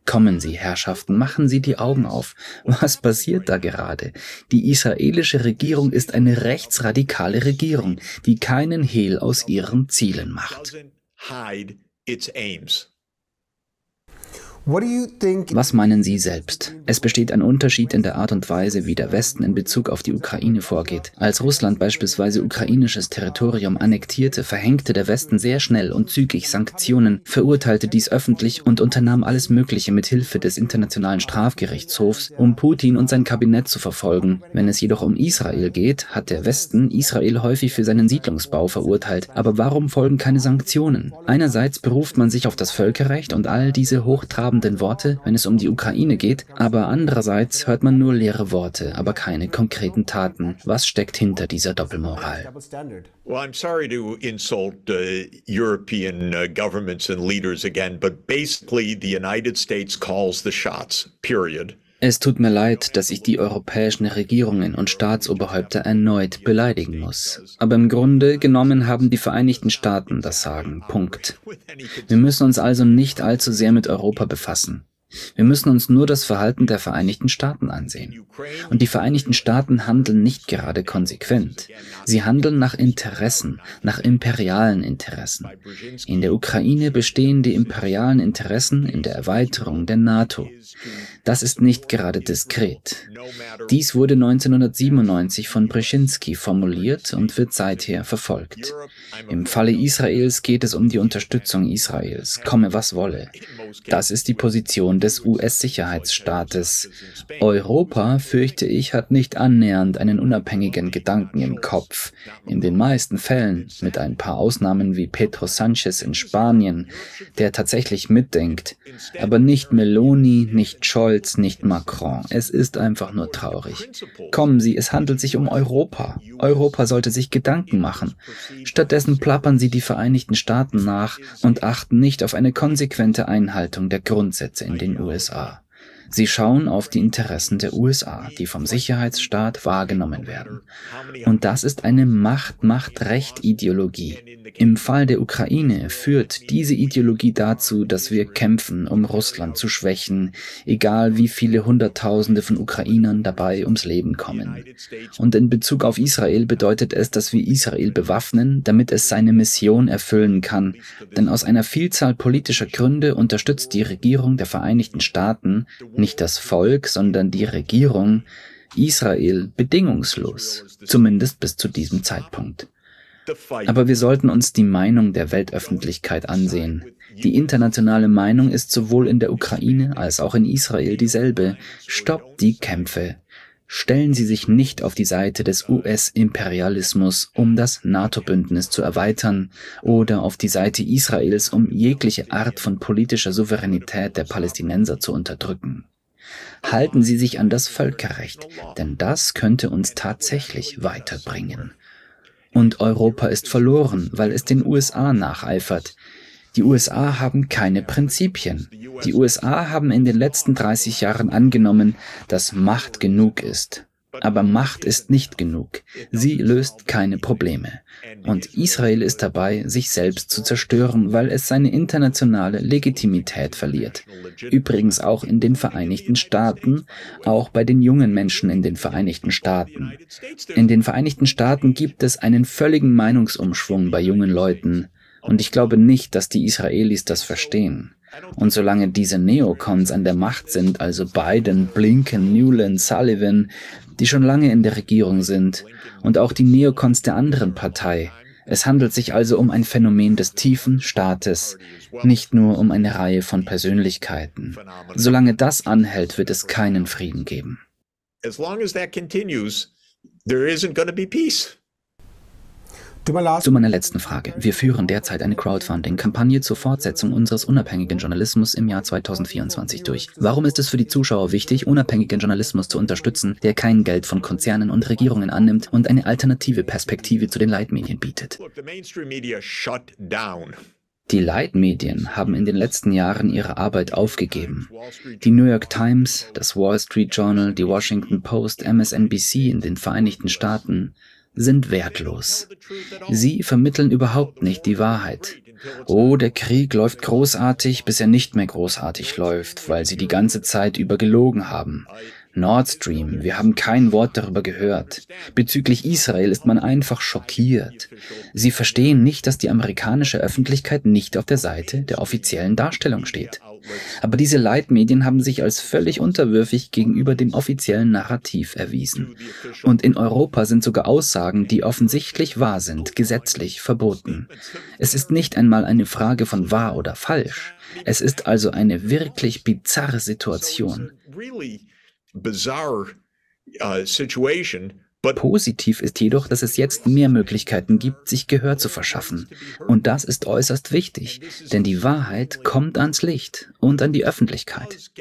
Kommen 0.06 0.40
Sie, 0.40 0.54
Herrschaften, 0.54 1.18
machen 1.18 1.50
Sie 1.50 1.60
die 1.60 1.80
Augen 1.80 2.06
auf. 2.06 2.36
Was 2.64 2.98
passiert 2.98 3.50
da 3.50 3.58
gerade? 3.58 4.14
Die 4.52 4.70
israelische 4.70 5.44
Regierung 5.44 5.92
ist 5.92 6.14
eine 6.14 6.44
rechtsradikale 6.44 7.44
Regierung, 7.44 8.00
die 8.26 8.36
keinen 8.36 8.84
Hehl 8.84 9.18
aus 9.20 9.48
ihren 9.48 9.90
Zielen 9.90 10.32
macht. 10.32 10.74
Was 14.70 15.72
meinen 15.72 16.04
Sie 16.04 16.20
selbst? 16.20 16.76
Es 16.86 17.00
besteht 17.00 17.32
ein 17.32 17.42
Unterschied 17.42 17.94
in 17.94 18.04
der 18.04 18.18
Art 18.18 18.34
und 18.34 18.50
Weise, 18.50 18.86
wie 18.86 18.96
der 18.96 19.14
Westen 19.14 19.44
in 19.44 19.56
Bezug 19.56 19.88
auf 19.88 20.04
die 20.04 20.14
Ukraine 20.14 20.62
vorgeht. 20.62 21.14
Als 21.16 21.42
Russland 21.42 21.80
beispielsweise 21.80 22.44
ukrainisches 22.44 23.08
Territorium 23.08 23.78
annektierte, 23.78 24.44
verhängte 24.44 24.92
der 24.92 25.08
Westen 25.08 25.40
sehr 25.40 25.62
schnell 25.62 25.94
und 25.94 26.10
zügig 26.10 26.50
Sanktionen, 26.50 27.22
verurteilte 27.24 27.88
dies 27.88 28.12
öffentlich 28.12 28.66
und 28.66 28.82
unternahm 28.82 29.24
alles 29.24 29.50
Mögliche 29.50 29.94
mit 29.94 30.06
Hilfe 30.06 30.38
des 30.38 30.58
Internationalen 30.58 31.22
Strafgerichtshofs, 31.22 32.34
um 32.38 32.58
Putin 32.58 32.98
und 32.98 33.10
sein 33.10 33.24
Kabinett 33.24 33.70
zu 33.70 33.80
verfolgen. 33.80 34.44
Wenn 34.52 34.68
es 34.68 34.82
jedoch 34.82 35.02
um 35.02 35.16
Israel 35.16 35.72
geht, 35.72 36.10
hat 36.10 36.30
der 36.30 36.44
Westen 36.44 36.92
Israel 36.92 37.42
häufig 37.42 37.72
für 37.72 37.86
seinen 37.86 38.10
Siedlungsbau 38.10 38.68
verurteilt. 38.68 39.30
Aber 39.34 39.58
warum 39.58 39.88
folgen 39.88 40.18
keine 40.18 40.42
Sanktionen? 40.42 41.14
Einerseits 41.26 41.80
beruft 41.80 42.18
man 42.18 42.30
sich 42.30 42.48
auf 42.48 42.58
das 42.58 42.72
Völkerrecht 42.72 43.32
und 43.32 43.48
all 43.48 43.72
diese 43.72 44.04
hochtrabenden 44.04 44.57
wohlhabenden 44.58 44.80
Worte, 44.80 45.20
wenn 45.24 45.36
es 45.36 45.46
um 45.46 45.58
die 45.58 45.70
Ukraine 45.70 46.18
geht, 46.18 46.46
aber 46.56 46.88
andererseits 46.88 47.68
hört 47.68 47.84
man 47.84 47.98
nur 47.98 48.14
leere 48.14 48.52
Worte, 48.52 48.96
aber 48.96 49.14
keine 49.14 49.48
konkreten 49.48 50.06
Taten. 50.06 50.58
Was 50.66 50.88
steckt 50.88 51.18
hinter 51.18 51.48
dieser 51.48 51.74
Doppelmoral? 51.74 52.52
Well, 53.26 53.38
I'm 53.38 53.54
sorry 53.54 53.88
to 53.90 54.16
insult 54.22 54.90
uh, 54.90 55.26
European 55.46 56.34
uh, 56.34 56.48
governments 56.48 57.10
and 57.10 57.20
leaders 57.20 57.66
again, 57.66 58.00
but 58.00 58.26
basically 58.26 58.96
the 58.96 59.10
United 59.10 59.58
States 59.58 60.00
calls 60.00 60.42
the 60.42 60.52
shots, 60.52 61.10
period. 61.22 61.76
Es 62.00 62.20
tut 62.20 62.40
mir 62.40 62.50
leid, 62.50 62.96
dass 62.96 63.10
ich 63.10 63.24
die 63.24 63.40
europäischen 63.40 64.06
Regierungen 64.06 64.76
und 64.76 64.90
Staatsoberhäupter 64.90 65.80
erneut 65.80 66.44
beleidigen 66.44 67.00
muss. 67.00 67.56
Aber 67.58 67.76
im 67.76 67.90
Grunde 67.90 68.38
genommen 68.38 68.88
haben 68.88 69.10
die 69.10 69.18
Vereinigten 69.18 69.72
Staaten 69.72 70.22
das 70.22 70.44
Sagen. 70.44 70.84
Punkt. 70.88 71.40
Wir 72.08 72.18
müssen 72.18 72.44
uns 72.44 72.60
also 72.60 72.86
nicht 72.86 73.22
allzu 73.22 73.52
sehr 73.52 73.72
mit 73.72 73.88
Europa 73.88 74.26
befassen. 74.26 74.87
Wir 75.36 75.46
müssen 75.46 75.70
uns 75.70 75.88
nur 75.88 76.06
das 76.06 76.26
Verhalten 76.26 76.68
der 76.68 76.80
Vereinigten 76.80 77.30
Staaten 77.30 77.70
ansehen. 77.70 78.26
Und 78.70 78.82
die 78.82 78.88
Vereinigten 78.88 79.34
Staaten 79.34 79.88
handeln 79.88 80.22
nicht 80.22 80.48
gerade 80.48 80.84
konsequent. 80.84 81.70
Sie 82.06 82.24
handeln 82.24 82.60
nach 82.60 82.74
Interessen, 82.74 83.62
nach 83.82 84.00
imperialen 84.00 84.84
Interessen. 84.84 85.48
In 86.06 86.22
der 86.22 86.34
Ukraine 86.34 86.92
bestehen 86.92 87.42
die 87.42 87.56
imperialen 87.56 88.20
Interessen 88.20 88.86
in 88.86 89.02
der 89.02 89.16
Erweiterung 89.16 89.86
der 89.86 89.98
NATO. 89.98 90.50
Das 91.24 91.42
ist 91.42 91.62
nicht 91.62 91.88
gerade 91.88 92.20
diskret. 92.20 93.08
Dies 93.70 93.96
wurde 93.96 94.16
1997 94.16 95.48
von 95.48 95.68
Brzezinski 95.68 96.36
formuliert 96.36 97.14
und 97.14 97.38
wird 97.38 97.54
seither 97.54 98.04
verfolgt. 98.04 98.74
Im 99.30 99.46
Falle 99.46 99.72
Israels 99.72 100.42
geht 100.42 100.64
es 100.64 100.74
um 100.74 100.90
die 100.90 101.00
Unterstützung 101.00 101.70
Israels, 101.70 102.42
komme 102.44 102.74
was 102.74 102.94
wolle. 102.94 103.30
Das 103.88 104.12
ist 104.12 104.28
die 104.28 104.34
Position 104.34 104.97
des 105.00 105.26
US-Sicherheitsstaates. 105.26 106.90
Europa, 107.40 108.20
fürchte 108.20 108.66
ich, 108.66 108.94
hat 108.94 109.12
nicht 109.12 109.38
annähernd 109.38 109.98
einen 109.98 110.20
unabhängigen 110.20 110.92
Gedanken 110.92 111.42
im 111.42 111.62
Kopf. 111.62 112.12
In 112.46 112.62
den 112.62 112.78
meisten 112.78 113.18
Fällen, 113.18 113.68
mit 113.82 113.98
ein 113.98 114.16
paar 114.16 114.38
Ausnahmen 114.38 114.96
wie 114.96 115.08
Pedro 115.08 115.48
Sanchez 115.48 116.02
in 116.02 116.14
Spanien, 116.14 116.88
der 117.38 117.52
tatsächlich 117.52 118.10
mitdenkt, 118.10 118.78
aber 119.20 119.40
nicht 119.40 119.72
Meloni, 119.72 120.48
nicht 120.52 120.86
Scholz, 120.86 121.38
nicht 121.38 121.64
Macron. 121.64 122.24
Es 122.30 122.50
ist 122.50 122.78
einfach 122.78 123.14
nur 123.14 123.32
traurig. 123.32 123.90
Kommen 124.32 124.60
Sie, 124.60 124.78
es 124.78 124.92
handelt 124.92 125.20
sich 125.20 125.36
um 125.36 125.48
Europa. 125.48 126.20
Europa 126.40 126.86
sollte 126.86 127.12
sich 127.12 127.30
Gedanken 127.30 127.80
machen. 127.80 128.16
Stattdessen 128.64 129.18
plappern 129.18 129.60
Sie 129.60 129.70
die 129.70 129.82
Vereinigten 129.82 130.36
Staaten 130.36 130.84
nach 130.84 131.20
und 131.42 131.64
achten 131.64 132.00
nicht 132.00 132.24
auf 132.24 132.34
eine 132.34 132.54
konsequente 132.54 133.28
Einhaltung 133.28 133.90
der 133.90 134.00
Grundsätze 134.00 134.66
in 134.66 134.78
den 134.78 134.87
USA. 134.96 135.62
Sie 136.10 136.28
schauen 136.28 136.68
auf 136.68 136.90
die 136.90 137.00
Interessen 137.00 137.60
der 137.60 137.74
USA, 137.74 138.30
die 138.38 138.46
vom 138.46 138.66
Sicherheitsstaat 138.66 139.66
wahrgenommen 139.66 140.28
werden. 140.28 140.62
Und 141.26 141.46
das 141.46 141.64
ist 141.64 141.84
eine 141.84 142.06
Macht-Macht-Recht-Ideologie. 142.06 144.18
Im 144.56 144.78
Fall 144.78 145.06
der 145.06 145.22
Ukraine 145.22 145.90
führt 145.90 146.50
diese 146.50 146.74
Ideologie 146.74 147.34
dazu, 147.34 147.86
dass 147.86 148.12
wir 148.12 148.26
kämpfen, 148.26 148.88
um 148.88 149.06
Russland 149.06 149.58
zu 149.58 149.68
schwächen, 149.68 150.32
egal 150.66 151.18
wie 151.18 151.28
viele 151.28 151.66
Hunderttausende 151.66 152.42
von 152.42 152.58
Ukrainern 152.58 153.24
dabei 153.24 153.66
ums 153.66 153.86
Leben 153.86 154.18
kommen. 154.18 154.64
Und 155.18 155.36
in 155.36 155.50
Bezug 155.50 155.84
auf 155.84 155.98
Israel 155.98 156.46
bedeutet 156.46 156.94
es, 156.94 157.12
dass 157.12 157.34
wir 157.34 157.46
Israel 157.46 157.92
bewaffnen, 157.92 158.64
damit 158.64 158.92
es 158.92 159.10
seine 159.10 159.34
Mission 159.34 159.88
erfüllen 159.88 160.42
kann. 160.42 160.76
Denn 161.16 161.30
aus 161.30 161.44
einer 161.44 161.64
Vielzahl 161.64 162.16
politischer 162.16 162.66
Gründe 162.66 163.16
unterstützt 163.16 163.74
die 163.74 163.82
Regierung 163.82 164.38
der 164.38 164.46
Vereinigten 164.46 165.02
Staaten 165.02 165.66
nicht 165.98 166.22
das 166.22 166.38
Volk, 166.38 166.88
sondern 166.88 167.32
die 167.32 167.46
Regierung 167.46 168.24
Israel 168.76 169.50
bedingungslos, 169.56 170.78
zumindest 170.86 171.40
bis 171.40 171.56
zu 171.56 171.68
diesem 171.68 172.04
Zeitpunkt. 172.04 172.68
Aber 173.66 173.88
wir 173.88 173.96
sollten 173.96 174.30
uns 174.30 174.54
die 174.54 174.64
Meinung 174.64 175.14
der 175.14 175.32
Weltöffentlichkeit 175.32 176.30
ansehen. 176.30 176.86
Die 177.24 177.36
internationale 177.36 178.08
Meinung 178.08 178.52
ist 178.52 178.72
sowohl 178.72 179.08
in 179.08 179.20
der 179.20 179.34
Ukraine 179.34 179.98
als 179.98 180.20
auch 180.20 180.36
in 180.36 180.46
Israel 180.46 180.98
dieselbe. 180.98 181.58
Stoppt 181.86 182.42
die 182.42 182.58
Kämpfe. 182.58 183.18
Stellen 183.70 184.14
Sie 184.14 184.26
sich 184.26 184.48
nicht 184.48 184.82
auf 184.82 184.96
die 184.96 185.06
Seite 185.06 185.44
des 185.44 185.68
US-Imperialismus, 185.68 187.32
um 187.36 187.58
das 187.58 187.82
NATO-Bündnis 187.84 188.70
zu 188.70 188.82
erweitern, 188.82 189.52
oder 189.82 190.22
auf 190.22 190.38
die 190.38 190.48
Seite 190.48 190.84
Israels, 190.84 191.50
um 191.50 191.70
jegliche 191.70 192.32
Art 192.32 192.62
von 192.62 192.80
politischer 192.80 193.34
Souveränität 193.34 194.16
der 194.16 194.24
Palästinenser 194.24 195.02
zu 195.02 195.12
unterdrücken. 195.12 195.84
Halten 196.64 197.04
Sie 197.04 197.18
sich 197.18 197.40
an 197.40 197.50
das 197.50 197.68
Völkerrecht, 197.68 198.48
denn 198.78 198.98
das 198.98 199.34
könnte 199.34 199.70
uns 199.70 199.96
tatsächlich 199.96 200.82
weiterbringen. 200.82 201.74
Und 202.54 202.80
Europa 202.80 203.28
ist 203.28 203.50
verloren, 203.50 204.10
weil 204.14 204.32
es 204.32 204.46
den 204.46 204.66
USA 204.66 205.12
nacheifert. 205.12 205.96
Die 206.58 206.64
USA 206.64 207.20
haben 207.20 207.50
keine 207.50 207.84
Prinzipien. 207.84 208.68
Die 209.06 209.14
USA 209.14 209.70
haben 209.70 209.92
in 209.92 210.06
den 210.06 210.18
letzten 210.18 210.56
30 210.56 211.02
Jahren 211.02 211.30
angenommen, 211.30 211.96
dass 212.28 212.52
Macht 212.52 213.00
genug 213.00 213.44
ist. 213.44 213.86
Aber 214.22 214.42
Macht 214.42 214.84
ist 214.84 215.12
nicht 215.12 215.38
genug. 215.38 215.84
Sie 216.12 216.34
löst 216.38 216.88
keine 216.88 217.20
Probleme. 217.20 217.82
Und 218.26 218.56
Israel 218.56 219.04
ist 219.04 219.22
dabei, 219.22 219.66
sich 219.68 219.92
selbst 219.92 220.32
zu 220.32 220.42
zerstören, 220.42 221.14
weil 221.14 221.30
es 221.30 221.48
seine 221.48 221.72
internationale 221.72 222.58
Legitimität 222.58 223.56
verliert. 223.56 224.06
Übrigens 224.50 225.00
auch 225.00 225.24
in 225.24 225.40
den 225.40 225.56
Vereinigten 225.56 226.16
Staaten, 226.16 226.86
auch 227.24 227.50
bei 227.50 227.66
den 227.66 227.84
jungen 227.84 228.16
Menschen 228.16 228.50
in 228.50 228.64
den 228.64 228.78
Vereinigten 228.78 229.30
Staaten. 229.30 229.94
In 230.56 230.68
den 230.68 230.82
Vereinigten 230.82 231.28
Staaten 231.28 231.76
gibt 231.76 232.02
es 232.02 232.18
einen 232.18 232.46
völligen 232.46 232.94
Meinungsumschwung 232.94 233.92
bei 233.92 234.02
jungen 234.02 234.32
Leuten. 234.32 234.88
Und 235.28 235.42
ich 235.42 235.52
glaube 235.52 235.78
nicht, 235.78 236.16
dass 236.16 236.30
die 236.30 236.46
Israelis 236.46 237.06
das 237.06 237.22
verstehen. 237.24 237.94
Und 238.36 238.52
solange 238.52 238.88
diese 238.88 239.20
Neocons 239.20 239.92
an 239.92 240.04
der 240.04 240.16
Macht 240.16 240.50
sind, 240.50 240.80
also 240.80 241.06
Biden, 241.06 241.68
Blinken, 241.68 242.34
Newland, 242.34 242.80
Sullivan, 242.80 243.52
die 244.00 244.08
schon 244.08 244.24
lange 244.24 244.52
in 244.52 244.64
der 244.64 244.78
Regierung 244.78 245.24
sind, 245.24 245.66
und 246.02 246.18
auch 246.18 246.32
die 246.32 246.44
Neokons 246.44 247.02
der 247.02 247.16
anderen 247.16 247.54
Partei. 247.54 248.12
Es 248.46 248.66
handelt 248.66 248.94
sich 248.94 249.14
also 249.14 249.38
um 249.38 249.52
ein 249.52 249.66
Phänomen 249.66 250.16
des 250.16 250.34
tiefen 250.34 250.80
Staates, 250.80 251.58
nicht 252.04 252.34
nur 252.34 252.58
um 252.58 252.72
eine 252.72 252.96
Reihe 252.96 253.22
von 253.22 253.44
Persönlichkeiten. 253.44 254.56
Solange 254.96 255.34
das 255.34 255.68
anhält, 255.68 256.18
wird 256.18 256.30
es 256.30 256.48
keinen 256.48 256.88
Frieden 256.88 257.26
geben. 257.26 257.60
As 258.26 258.38
long 258.38 258.62
as 258.64 258.72
that 258.72 258.94
continues, 258.94 259.74
there 260.26 260.50
isn't 260.50 260.74
going 260.74 260.88
to 260.88 260.94
be 260.94 261.06
peace. 261.06 261.58
Zu 263.08 263.14
meiner 263.54 263.70
letzten 263.70 264.02
Frage. 264.02 264.34
Wir 264.38 264.54
führen 264.54 264.86
derzeit 264.86 265.22
eine 265.22 265.38
Crowdfunding-Kampagne 265.38 266.42
zur 266.42 266.58
Fortsetzung 266.58 267.14
unseres 267.14 267.46
unabhängigen 267.46 268.00
Journalismus 268.00 268.54
im 268.54 268.68
Jahr 268.68 268.84
2024 268.84 269.84
durch. 269.84 270.10
Warum 270.18 270.44
ist 270.44 270.60
es 270.60 270.68
für 270.68 270.76
die 270.76 270.88
Zuschauer 270.88 271.32
wichtig, 271.32 271.68
unabhängigen 271.68 272.20
Journalismus 272.20 272.68
zu 272.68 272.78
unterstützen, 272.78 273.38
der 273.44 273.54
kein 273.54 273.86
Geld 273.86 274.06
von 274.06 274.22
Konzernen 274.22 274.70
und 274.70 274.90
Regierungen 274.90 275.30
annimmt 275.30 275.70
und 275.72 275.90
eine 275.90 276.06
alternative 276.06 276.66
Perspektive 276.66 277.30
zu 277.30 277.40
den 277.40 277.48
Leitmedien 277.48 277.98
bietet? 277.98 278.40
Die 281.10 281.20
Leitmedien 281.20 282.18
haben 282.18 282.36
in 282.36 282.44
den 282.44 282.58
letzten 282.58 282.92
Jahren 282.92 283.30
ihre 283.30 283.56
Arbeit 283.56 283.94
aufgegeben. 283.94 284.68
Die 285.24 285.32
New 285.32 285.46
York 285.46 285.70
Times, 285.70 286.28
das 286.34 286.58
Wall 286.58 286.78
Street 286.78 287.16
Journal, 287.16 287.54
die 287.54 287.66
Washington 287.66 288.22
Post, 288.22 288.66
MSNBC 288.68 289.50
in 289.50 289.62
den 289.62 289.78
Vereinigten 289.78 290.28
Staaten, 290.28 290.94
sind 291.38 291.72
wertlos. 291.72 292.50
Sie 293.10 293.44
vermitteln 293.44 293.92
überhaupt 293.92 294.44
nicht 294.44 294.66
die 294.66 294.80
Wahrheit. 294.80 295.38
Oh, 295.86 296.18
der 296.18 296.32
Krieg 296.32 296.74
läuft 296.74 297.02
großartig, 297.02 297.86
bis 297.86 298.00
er 298.00 298.08
nicht 298.08 298.36
mehr 298.36 298.46
großartig 298.46 299.18
läuft, 299.18 299.70
weil 299.70 299.86
sie 299.86 299.98
die 299.98 300.08
ganze 300.08 300.42
Zeit 300.42 300.78
über 300.78 300.98
gelogen 300.98 301.50
haben. 301.50 301.88
Nord 302.34 302.68
Stream, 302.68 303.24
wir 303.24 303.40
haben 303.40 303.56
kein 303.56 303.92
Wort 303.92 304.16
darüber 304.16 304.44
gehört. 304.44 305.08
Bezüglich 305.34 305.86
Israel 305.86 306.32
ist 306.32 306.46
man 306.46 306.60
einfach 306.60 307.02
schockiert. 307.02 307.90
Sie 308.34 308.52
verstehen 308.52 309.02
nicht, 309.02 309.26
dass 309.26 309.40
die 309.40 309.50
amerikanische 309.50 310.20
Öffentlichkeit 310.20 310.86
nicht 310.86 311.18
auf 311.18 311.26
der 311.26 311.40
Seite 311.40 311.82
der 311.82 312.00
offiziellen 312.00 312.56
Darstellung 312.56 313.06
steht. 313.06 313.40
Aber 314.02 314.18
diese 314.18 314.38
Leitmedien 314.38 315.06
haben 315.06 315.22
sich 315.22 315.44
als 315.44 315.60
völlig 315.60 316.00
unterwürfig 316.00 316.72
gegenüber 316.72 317.16
dem 317.16 317.34
offiziellen 317.34 317.92
Narrativ 317.92 318.56
erwiesen. 318.56 319.16
Und 319.64 319.82
in 319.82 319.98
Europa 319.98 320.46
sind 320.46 320.64
sogar 320.64 320.88
Aussagen, 320.88 321.48
die 321.48 321.64
offensichtlich 321.64 322.40
wahr 322.40 322.60
sind, 322.60 322.96
gesetzlich 322.96 323.62
verboten. 323.62 324.28
Es 324.78 324.94
ist 324.94 325.12
nicht 325.12 325.38
einmal 325.38 325.66
eine 325.66 325.86
Frage 325.86 326.26
von 326.26 326.52
wahr 326.52 326.76
oder 326.76 326.96
falsch. 326.96 327.56
Es 327.86 328.02
ist 328.02 328.28
also 328.28 328.52
eine 328.52 328.90
wirklich 328.90 329.44
bizarre 329.44 330.00
Situation. 330.00 330.92
Uh, 333.60 333.86
Positiv 335.02 335.82
ist 335.82 336.00
jedoch, 336.02 336.28
dass 336.28 336.42
es 336.42 336.58
jetzt 336.58 336.86
mehr 336.86 337.10
Möglichkeiten 337.10 337.80
gibt, 337.80 338.10
sich 338.10 338.28
Gehör 338.28 338.58
zu 338.58 338.68
verschaffen. 338.68 339.30
Und 339.68 339.88
das 339.88 340.04
ist 340.04 340.26
äußerst 340.26 340.72
wichtig, 340.72 341.22
denn 341.52 341.64
die 341.64 341.84
Wahrheit 341.84 342.44
kommt 342.44 342.78
ans 342.78 343.02
Licht 343.02 343.50
und 343.60 343.82
an 343.82 343.94
die 343.94 344.06
Öffentlichkeit. 344.06 344.92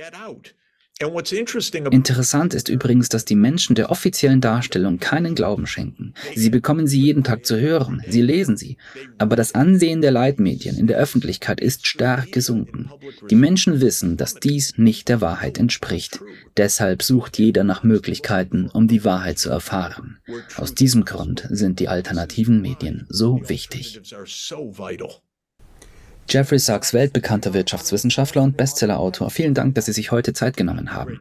Interessant 0.98 2.54
ist 2.54 2.70
übrigens, 2.70 3.10
dass 3.10 3.26
die 3.26 3.34
Menschen 3.34 3.74
der 3.74 3.90
offiziellen 3.90 4.40
Darstellung 4.40 4.98
keinen 4.98 5.34
Glauben 5.34 5.66
schenken. 5.66 6.14
Sie 6.34 6.48
bekommen 6.48 6.86
sie 6.86 7.02
jeden 7.02 7.22
Tag 7.22 7.44
zu 7.44 7.60
hören, 7.60 8.02
sie 8.08 8.22
lesen 8.22 8.56
sie. 8.56 8.78
Aber 9.18 9.36
das 9.36 9.54
Ansehen 9.54 10.00
der 10.00 10.10
Leitmedien 10.10 10.78
in 10.78 10.86
der 10.86 10.96
Öffentlichkeit 10.96 11.60
ist 11.60 11.86
stark 11.86 12.32
gesunken. 12.32 12.90
Die 13.28 13.34
Menschen 13.34 13.82
wissen, 13.82 14.16
dass 14.16 14.36
dies 14.36 14.78
nicht 14.78 15.10
der 15.10 15.20
Wahrheit 15.20 15.58
entspricht. 15.58 16.20
Deshalb 16.56 17.02
sucht 17.02 17.38
jeder 17.38 17.62
nach 17.62 17.82
Möglichkeiten, 17.82 18.70
um 18.70 18.88
die 18.88 19.04
Wahrheit 19.04 19.38
zu 19.38 19.50
erfahren. 19.50 20.18
Aus 20.56 20.74
diesem 20.74 21.04
Grund 21.04 21.46
sind 21.50 21.78
die 21.78 21.88
alternativen 21.88 22.62
Medien 22.62 23.06
so 23.10 23.42
wichtig. 23.46 24.00
Jeffrey 26.28 26.58
Sachs, 26.58 26.92
weltbekannter 26.92 27.54
Wirtschaftswissenschaftler 27.54 28.42
und 28.42 28.56
Bestsellerautor, 28.56 29.30
vielen 29.30 29.54
Dank, 29.54 29.76
dass 29.76 29.86
Sie 29.86 29.92
sich 29.92 30.10
heute 30.10 30.32
Zeit 30.32 30.56
genommen 30.56 30.92
haben. 30.92 31.20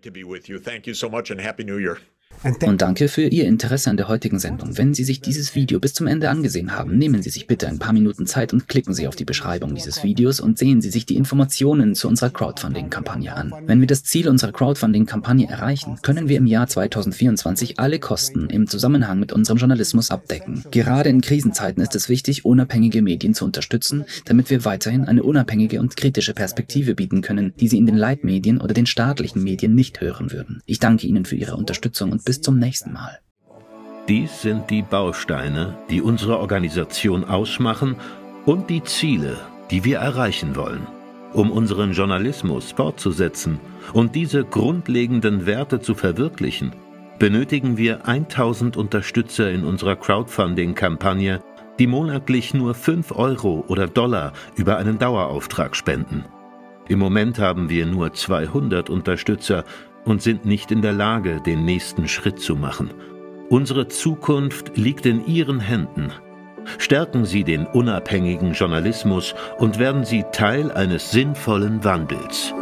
Und 2.44 2.82
danke 2.82 3.08
für 3.08 3.24
Ihr 3.24 3.46
Interesse 3.46 3.90
an 3.90 3.98
der 3.98 4.08
heutigen 4.08 4.40
Sendung. 4.40 4.78
Wenn 4.78 4.94
Sie 4.94 5.04
sich 5.04 5.22
dieses 5.22 5.56
Video 5.56 5.80
bis 5.80 5.94
zum 5.94 6.08
Ende 6.08 6.30
angesehen 6.30 6.76
haben, 6.76 6.98
nehmen 6.98 7.22
Sie 7.22 7.30
sich 7.30 7.48
bitte 7.48 7.68
ein 7.68 7.80
paar 7.80 7.94
Minuten 7.94 8.28
Zeit 8.28 8.54
und 8.54 8.68
klicken 8.68 8.94
Sie 8.94 9.08
auf 9.08 9.16
die 9.16 9.26
Beschreibung 9.26 9.74
dieses 9.74 10.04
Videos 10.04 10.40
und 10.40 10.58
sehen 10.58 10.82
Sie 10.82 10.90
sich 10.90 11.06
die 11.06 11.16
Informationen 11.16 11.96
zu 11.96 12.08
unserer 12.08 12.30
Crowdfunding-Kampagne 12.30 13.34
an. 13.34 13.54
Wenn 13.66 13.80
wir 13.80 13.88
das 13.88 14.04
Ziel 14.04 14.30
unserer 14.30 14.52
Crowdfunding-Kampagne 14.52 15.48
erreichen, 15.48 15.98
können 16.02 16.30
wir 16.30 16.38
im 16.38 16.46
Jahr 16.46 16.68
2024 16.68 17.80
alle 17.80 18.00
Kosten 18.00 18.50
im 18.50 18.68
Zusammenhang 18.68 19.20
mit 19.20 19.34
unserem 19.34 19.58
Journalismus 19.58 20.12
abdecken. 20.12 20.64
Gerade 20.72 21.10
in 21.10 21.22
Krisenzeiten 21.22 21.82
ist 21.82 21.96
es 21.96 22.10
wichtig, 22.10 22.46
unabhängige 22.46 23.02
Medien 23.02 23.34
zu 23.34 23.46
unterstützen, 23.46 24.06
damit 24.26 24.50
wir 24.50 24.66
weiterhin 24.66 25.06
eine 25.06 25.24
unabhängige 25.24 25.80
und 25.80 25.98
kritische 25.98 26.34
Perspektive 26.34 26.96
bieten 26.96 27.22
können, 27.22 27.54
die 27.60 27.68
Sie 27.68 27.78
in 27.78 27.86
den 27.86 27.98
Leitmedien 27.98 28.62
oder 28.62 28.74
den 28.74 28.86
staatlichen 28.86 29.44
Medien 29.44 29.76
nicht 29.76 30.02
hören 30.02 30.32
würden. 30.32 30.62
Ich 30.66 30.80
danke 30.80 31.08
Ihnen 31.08 31.26
für 31.26 31.36
Ihre 31.36 31.56
Unterstützung 31.56 32.12
und 32.12 32.25
bis 32.26 32.42
zum 32.42 32.60
nächsten 32.60 32.92
Mal. 32.92 33.20
Dies 34.08 34.42
sind 34.42 34.70
die 34.70 34.82
Bausteine, 34.82 35.78
die 35.90 36.02
unsere 36.02 36.40
Organisation 36.40 37.24
ausmachen 37.24 37.96
und 38.46 38.70
die 38.70 38.84
Ziele, 38.84 39.38
die 39.72 39.84
wir 39.84 40.00
erreichen 40.00 40.56
wollen. 40.56 40.86
Um 41.34 41.52
unseren 41.52 41.92
Journalismus 41.92 42.72
fortzusetzen 42.72 43.60
und 43.94 44.16
diese 44.16 44.44
grundlegenden 44.44 45.46
Werte 45.46 45.82
zu 45.82 45.96
verwirklichen, 45.96 46.72
benötigen 47.20 47.78
wir 47.78 48.08
1000 48.08 48.78
Unterstützer 48.78 49.50
in 49.50 49.64
unserer 49.64 49.96
Crowdfunding-Kampagne, 49.96 51.42
die 51.80 51.88
monatlich 51.88 52.54
nur 52.54 52.74
5 52.74 53.12
Euro 53.12 53.66
oder 53.68 53.88
Dollar 53.88 54.34
über 54.56 54.78
einen 54.78 55.00
Dauerauftrag 55.00 55.76
spenden. 55.76 56.26
Im 56.88 57.00
Moment 57.00 57.40
haben 57.40 57.70
wir 57.70 57.86
nur 57.86 58.14
200 58.14 58.90
Unterstützer 58.90 59.64
und 60.06 60.22
sind 60.22 60.46
nicht 60.46 60.72
in 60.72 60.82
der 60.82 60.94
Lage, 60.94 61.42
den 61.42 61.66
nächsten 61.66 62.08
Schritt 62.08 62.40
zu 62.40 62.56
machen. 62.56 62.94
Unsere 63.50 63.88
Zukunft 63.88 64.78
liegt 64.78 65.06
in 65.06 65.26
Ihren 65.28 65.60
Händen. 65.60 66.12
Stärken 66.78 67.26
Sie 67.26 67.44
den 67.44 67.68
unabhängigen 67.68 68.54
Journalismus 68.54 69.36
und 69.58 69.78
werden 69.78 70.06
Sie 70.06 70.24
Teil 70.32 70.72
eines 70.72 71.12
sinnvollen 71.12 71.84
Wandels. 71.84 72.54